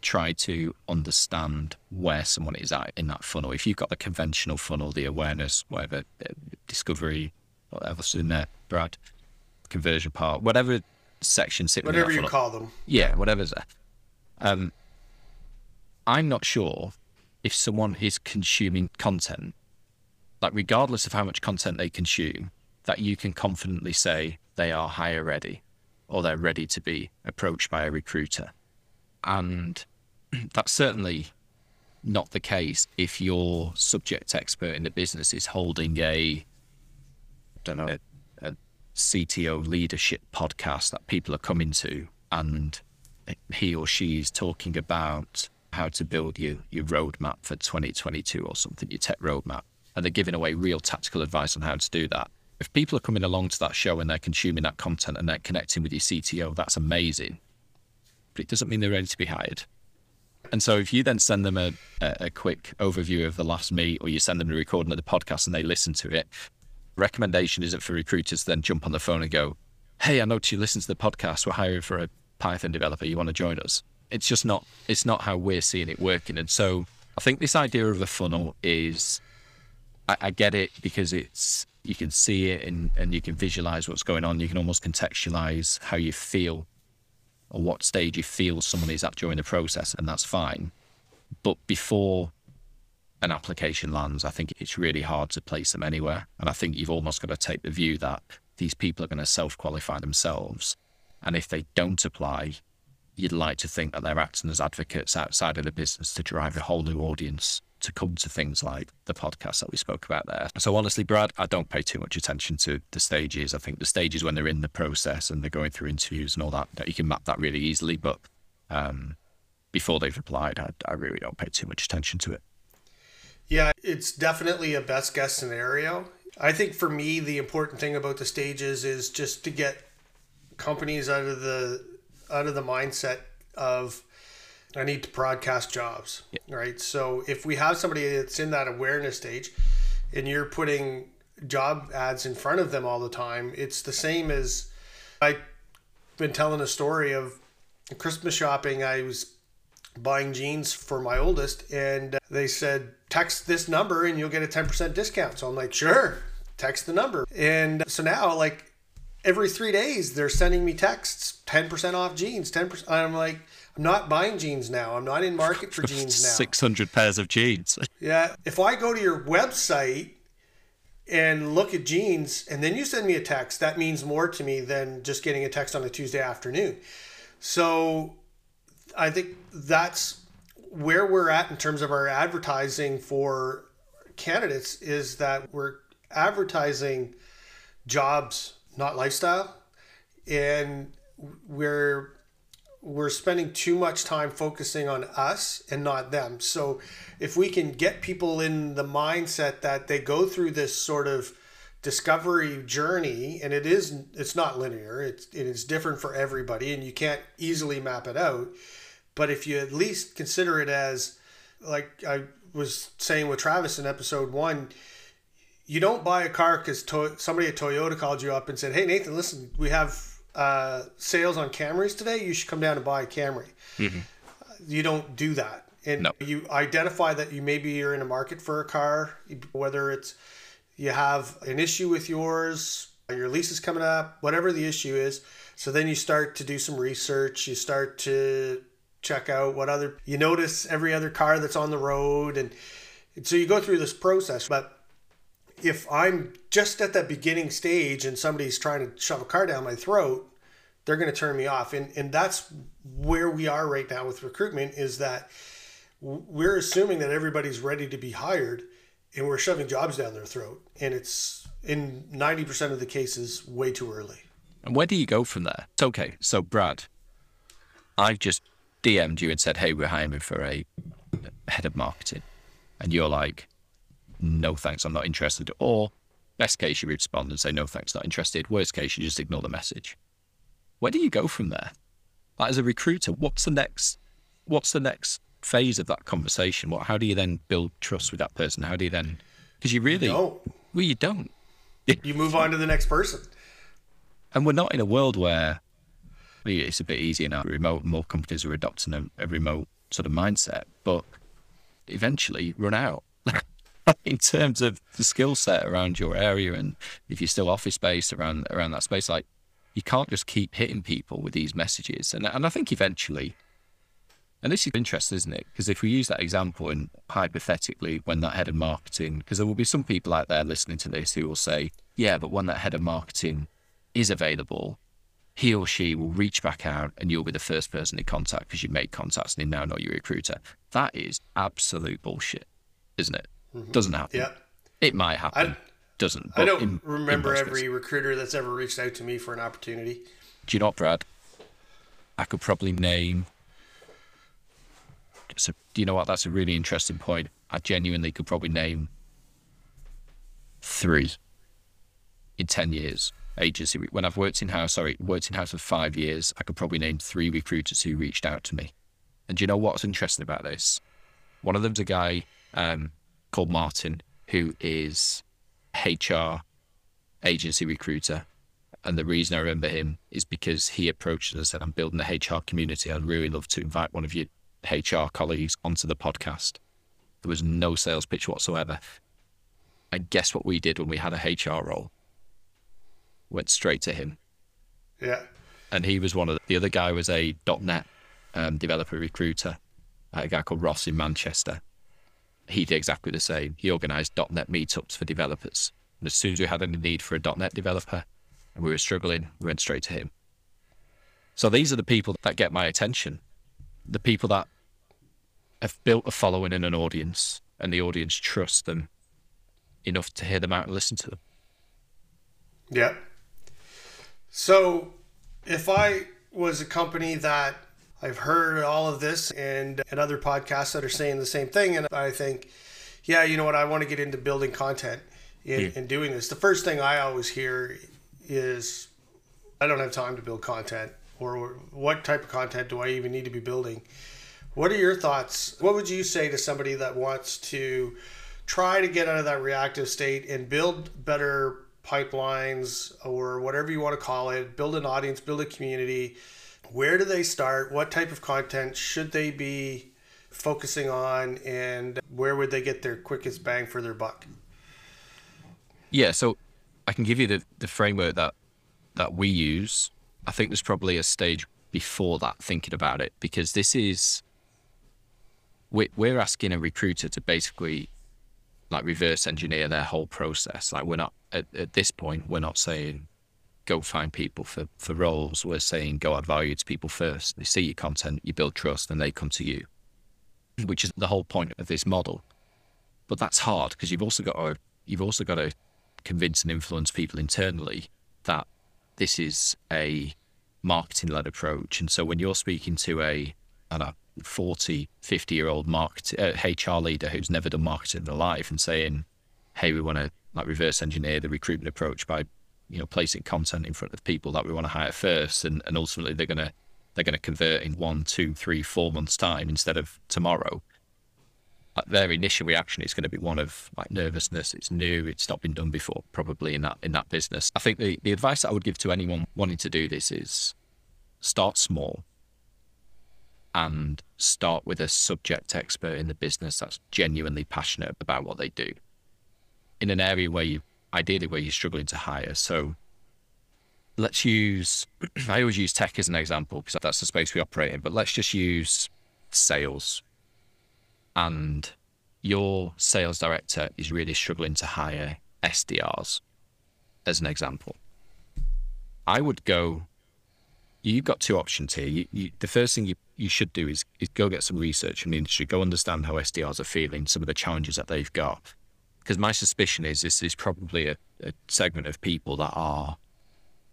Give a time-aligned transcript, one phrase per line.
[0.02, 3.52] try to understand where someone is at in that funnel.
[3.52, 6.33] If you've got the conventional funnel, the awareness, whatever, uh,
[6.66, 7.33] discovery,
[7.71, 8.97] whatever's in there, Brad,
[9.69, 10.81] conversion part, whatever
[11.21, 12.71] section sit whatever you call them.
[12.87, 13.65] Yeah, whatever's there.
[14.41, 14.73] Um,
[16.07, 16.93] I'm not sure
[17.43, 19.55] if someone is consuming content,
[20.41, 22.50] like regardless of how much content they consume,
[22.85, 25.62] that you can confidently say they are hire ready
[26.09, 28.50] or they're ready to be approached by a recruiter.
[29.25, 29.85] And
[30.55, 31.29] that's certainly
[32.03, 36.45] not the case if your subject expert in the business is holding a
[37.64, 37.97] don't know,
[38.43, 38.57] a, a
[38.95, 42.81] CTO leadership podcast that people are coming to, and
[43.52, 48.57] he or she is talking about how to build your, your roadmap for 2022 or
[48.57, 49.62] something, your tech roadmap,
[49.95, 52.31] and they're giving away real tactical advice on how to do that.
[52.59, 55.38] If people are coming along to that show and they're consuming that content and they're
[55.38, 57.38] connecting with your CTO, that's amazing.
[58.35, 59.62] But it doesn't mean they're ready to be hired.
[60.52, 63.73] And so if you then send them a, a, a quick overview of the last
[63.73, 66.26] meet or you send them a recording of the podcast and they listen to it,
[66.97, 69.57] recommendation isn't for recruiters then jump on the phone and go,
[70.03, 71.47] hey, I know you listen to the podcast.
[71.47, 73.05] We're hiring for a Python developer.
[73.05, 73.83] You want to join us?
[74.11, 74.65] It's just not.
[74.89, 76.39] It's not how we're seeing it working.
[76.39, 79.21] And so I think this idea of a funnel is.
[80.09, 83.89] I, I get it because it's you can see it and, and you can visualize
[83.89, 84.41] what's going on.
[84.41, 86.67] You can almost contextualize how you feel
[87.51, 90.71] or what stage you feel someone is at during the process, and that's fine.
[91.43, 92.33] But before
[93.23, 96.27] an application lands, I think it's really hard to place them anywhere.
[96.39, 98.23] And I think you've almost got to take the view that
[98.57, 100.77] these people are going to self qualify themselves.
[101.23, 102.55] And if they don't apply,
[103.17, 106.57] you'd like to think that they're acting as advocates outside of the business to drive
[106.57, 110.27] a whole new audience to come to things like the podcast that we spoke about
[110.27, 110.49] there.
[110.59, 113.55] So honestly, Brad, I don't pay too much attention to the stages.
[113.55, 116.43] I think the stages when they're in the process and they're going through interviews and
[116.43, 117.97] all that, you can map that really easily.
[117.97, 118.19] But
[118.69, 119.17] um,
[119.73, 122.43] before they've applied, I, I really don't pay too much attention to it.
[123.50, 126.07] Yeah, it's definitely a best guess scenario.
[126.40, 129.76] I think for me, the important thing about the stages is just to get
[130.57, 131.85] companies out of the
[132.33, 133.19] out of the mindset
[133.57, 134.02] of
[134.76, 136.80] I need to broadcast jobs, right?
[136.80, 139.50] So if we have somebody that's in that awareness stage,
[140.12, 141.09] and you're putting
[141.49, 144.71] job ads in front of them all the time, it's the same as
[145.21, 145.40] I've
[146.16, 147.35] been telling a story of
[147.99, 148.85] Christmas shopping.
[148.85, 149.35] I was
[149.99, 154.47] buying jeans for my oldest, and they said text this number and you'll get a
[154.47, 155.39] 10% discount.
[155.39, 156.19] So I'm like, sure,
[156.57, 157.27] text the number.
[157.37, 158.73] And so now, like
[159.25, 162.91] every three days, they're sending me texts 10% off jeans, 10%.
[162.91, 163.41] I'm like,
[163.77, 164.97] I'm not buying jeans now.
[164.97, 166.31] I'm not in market for jeans now.
[166.31, 167.79] 600 pairs of jeans.
[168.01, 168.35] yeah.
[168.45, 170.11] If I go to your website
[171.11, 174.45] and look at jeans and then you send me a text, that means more to
[174.45, 176.77] me than just getting a text on a Tuesday afternoon.
[177.41, 178.15] So
[178.97, 180.21] I think that's
[180.71, 183.65] where we're at in terms of our advertising for
[184.17, 185.77] candidates is that we're
[186.11, 187.15] advertising
[187.87, 189.57] jobs, not lifestyle.
[190.29, 190.93] And
[191.49, 192.21] we're
[192.83, 196.41] we're spending too much time focusing on us and not them.
[196.41, 196.81] So
[197.19, 201.35] if we can get people in the mindset that they go through this sort of
[201.83, 206.85] discovery journey and it is it's not linear it's it is different for everybody and
[206.85, 208.49] you can't easily map it out
[209.21, 211.19] but if you at least consider it as
[211.61, 214.69] like i was saying with travis in episode one
[215.67, 218.73] you don't buy a car because to- somebody at toyota called you up and said
[218.73, 222.85] hey nathan listen we have uh, sales on Camrys today, you should come down and
[222.85, 223.49] buy a Camry.
[223.78, 224.00] Mm-hmm.
[224.67, 225.67] You don't do that.
[225.87, 226.13] And no.
[226.21, 229.19] you identify that you maybe you're in a market for a car,
[229.52, 230.15] whether it's
[230.76, 235.23] you have an issue with yours, your lease is coming up, whatever the issue is.
[235.56, 237.47] So then you start to do some research.
[237.47, 238.63] You start to
[239.02, 242.52] check out what other you notice every other car that's on the road, and,
[243.23, 244.49] so you go through this process.
[244.49, 244.80] But
[245.63, 249.65] if I'm just at that beginning stage and somebody's trying to shove a car down
[249.65, 250.30] my throat,
[250.84, 251.73] they're going to turn me off.
[251.73, 252.52] And, and that's
[252.97, 255.30] where we are right now with recruitment is that
[256.00, 258.63] we're assuming that everybody's ready to be hired
[259.15, 260.63] and we're shoving jobs down their throat.
[260.80, 264.23] And it's in 90% of the cases way too early.
[264.65, 265.67] And where do you go from there?
[265.75, 266.15] It's okay.
[266.21, 266.84] So, Brad,
[267.99, 268.43] I've just
[268.82, 270.64] DM'd you and said, hey, we're hiring for a
[271.49, 272.23] head of marketing.
[272.80, 273.49] And you're like,
[274.21, 275.50] no thanks, I'm not interested.
[275.58, 275.90] Or
[276.38, 278.49] best case, you respond and say, no thanks, not interested.
[278.50, 279.97] Worst case, you just ignore the message.
[280.78, 281.73] Where do you go from there?
[282.38, 283.99] Like, as a recruiter, what's the next?
[284.47, 286.71] What's the next phase of that conversation?
[286.71, 286.86] What?
[286.86, 288.62] How do you then build trust with that person?
[288.62, 289.19] How do you then?
[289.58, 290.40] Because you really, no.
[290.73, 291.30] well, you don't.
[292.02, 293.21] You move on to the next person.
[294.32, 295.60] And we're not in a world where
[296.45, 297.43] it's a bit easier now.
[297.43, 301.05] Remote, more companies are adopting a, a remote sort of mindset, but
[301.89, 303.03] eventually run out.
[304.05, 306.76] in terms of the skill set around your area and
[307.09, 309.26] if you're still office based around around that space like
[309.75, 313.35] you can't just keep hitting people with these messages and and I think eventually
[314.43, 318.21] and this is interesting isn't it because if we use that example and hypothetically when
[318.21, 321.15] that head of marketing because there will be some people out there listening to this
[321.15, 323.49] who will say yeah but when that head of marketing
[323.95, 324.79] is available
[325.34, 328.49] he or she will reach back out and you'll be the first person in contact
[328.49, 330.36] because you made contacts and they now know you're a recruiter
[330.73, 332.47] that is absolute bullshit
[332.99, 333.73] isn't it Mm-hmm.
[333.73, 334.21] Doesn't happen.
[334.21, 334.30] Yeah.
[334.80, 335.52] It might happen.
[335.52, 335.56] I,
[335.99, 336.30] Doesn't.
[336.36, 339.40] I don't in, remember in every recruiter that's ever reached out to me for an
[339.40, 340.02] opportunity.
[340.47, 341.04] Do you know Brad?
[342.16, 343.26] I could probably name.
[345.36, 346.06] So, do you know what?
[346.06, 347.28] That's a really interesting point.
[347.50, 348.88] I genuinely could probably name
[350.62, 351.12] three
[352.38, 353.78] in 10 years agency.
[353.90, 356.78] When I've worked in house, sorry, worked in house for five years, I could probably
[356.78, 358.73] name three recruiters who reached out to me.
[359.28, 360.80] And do you know what's interesting about this?
[361.43, 362.93] One of them's a guy um,
[363.30, 365.23] called Martin, who is
[365.75, 366.43] HR
[367.25, 368.26] agency recruiter.
[368.84, 372.00] And the reason I remember him is because he approached us and said, I'm building
[372.00, 372.90] a HR community.
[372.90, 374.26] I'd really love to invite one of your
[374.71, 376.58] HR colleagues onto the podcast.
[377.23, 378.80] There was no sales pitch whatsoever.
[379.93, 381.90] And guess what we did when we had a HR role?
[383.30, 384.19] Went straight to him.
[385.00, 385.23] Yeah.
[385.73, 387.86] And he was one of the, the other guy was a .NET
[388.34, 389.58] um, developer recruiter,
[390.12, 391.62] a guy called Ross in Manchester.
[392.49, 393.54] He did exactly the same.
[393.56, 395.73] He organised .NET meetups for developers.
[396.00, 398.04] And as soon as we had any need for a .NET developer
[398.54, 400.10] and we were struggling, we went straight to him.
[401.36, 403.21] So these are the people that get my attention.
[403.86, 404.49] The people that
[405.62, 408.88] have built a following and an audience, and the audience trusts them
[409.84, 411.19] enough to hear them out and listen to them.
[412.71, 412.95] Yeah.
[414.30, 414.95] So
[415.45, 417.56] if I was a company that
[418.02, 421.76] I've heard all of this and, and other podcasts that are saying the same thing,
[421.76, 422.49] and I think,
[423.04, 425.02] yeah, you know what, I want to get into building content
[425.45, 425.80] and yeah.
[425.82, 426.28] doing this.
[426.28, 427.78] The first thing I always hear
[428.28, 428.88] is,
[429.60, 433.12] I don't have time to build content, or what type of content do I even
[433.12, 433.82] need to be building?
[434.54, 435.56] What are your thoughts?
[435.60, 437.97] What would you say to somebody that wants to
[438.47, 443.81] try to get out of that reactive state and build better pipelines or whatever you
[443.81, 446.17] want to call it, build an audience, build a community?
[446.73, 447.73] Where do they start?
[447.73, 449.91] What type of content should they be
[450.31, 451.39] focusing on?
[451.45, 454.25] And where would they get their quickest bang for their buck?
[455.91, 456.37] Yeah, so
[456.87, 458.35] I can give you the, the framework that
[458.95, 459.91] that we use.
[460.26, 464.23] I think there's probably a stage before that thinking about it because this is
[465.71, 467.89] we're asking a recruiter to basically
[468.71, 470.73] like reverse engineer their whole process.
[470.73, 473.06] Like we're not at, at this point, we're not saying
[473.67, 475.45] go find people for, for roles.
[475.45, 477.37] We're saying go add value to people first.
[477.37, 479.67] They see your content, you build trust, and they come to you,
[480.65, 482.23] which is the whole point of this model.
[483.09, 484.56] But that's hard because you've also got to
[484.87, 485.52] you've also got to
[486.04, 487.87] convince and influence people internally
[488.25, 488.47] that
[488.97, 490.15] this is a
[490.63, 491.80] marketing led approach.
[491.80, 493.35] And so when you're speaking to a,
[493.71, 493.93] don't know,
[494.23, 498.51] 40, 50 year old market, uh, HR leader who's never done marketing in their life
[498.51, 499.05] and saying,
[499.55, 502.25] hey, we want to like reverse engineer the recruitment approach by,
[502.69, 505.45] you know, placing content in front of people that we want to hire first.
[505.45, 506.53] And, and ultimately they're going to,
[506.95, 510.63] they're going to convert in one, two, three, four months time instead of tomorrow.
[511.87, 514.55] their initial reaction is going to be one of like nervousness.
[514.55, 515.07] It's new.
[515.07, 517.51] It's not been done before, probably in that in that business.
[517.55, 520.11] I think the, the advice that I would give to anyone wanting to do this
[520.11, 520.55] is
[521.21, 522.05] start small
[523.54, 528.50] and start with a subject expert in the business that's genuinely passionate about what they
[528.50, 528.73] do
[529.80, 532.34] in an area where you ideally where you're struggling to hire.
[532.34, 532.76] So
[533.97, 534.86] let's use
[535.28, 537.93] I always use tech as an example because that's the space we operate in, but
[537.93, 538.89] let's just use
[539.30, 540.02] sales.
[541.17, 541.71] And
[542.23, 546.21] your sales director is really struggling to hire SDRs
[547.06, 547.76] as an example.
[549.06, 549.86] I would go
[550.82, 551.86] you've got two options here.
[551.86, 555.04] You, you, the first thing you, you should do is, is go get some research
[555.04, 558.12] in the industry, go understand how SDRs are feeling, some of the challenges that they've
[558.12, 558.54] got.
[559.00, 562.97] Because my suspicion is this is probably a, a segment of people that are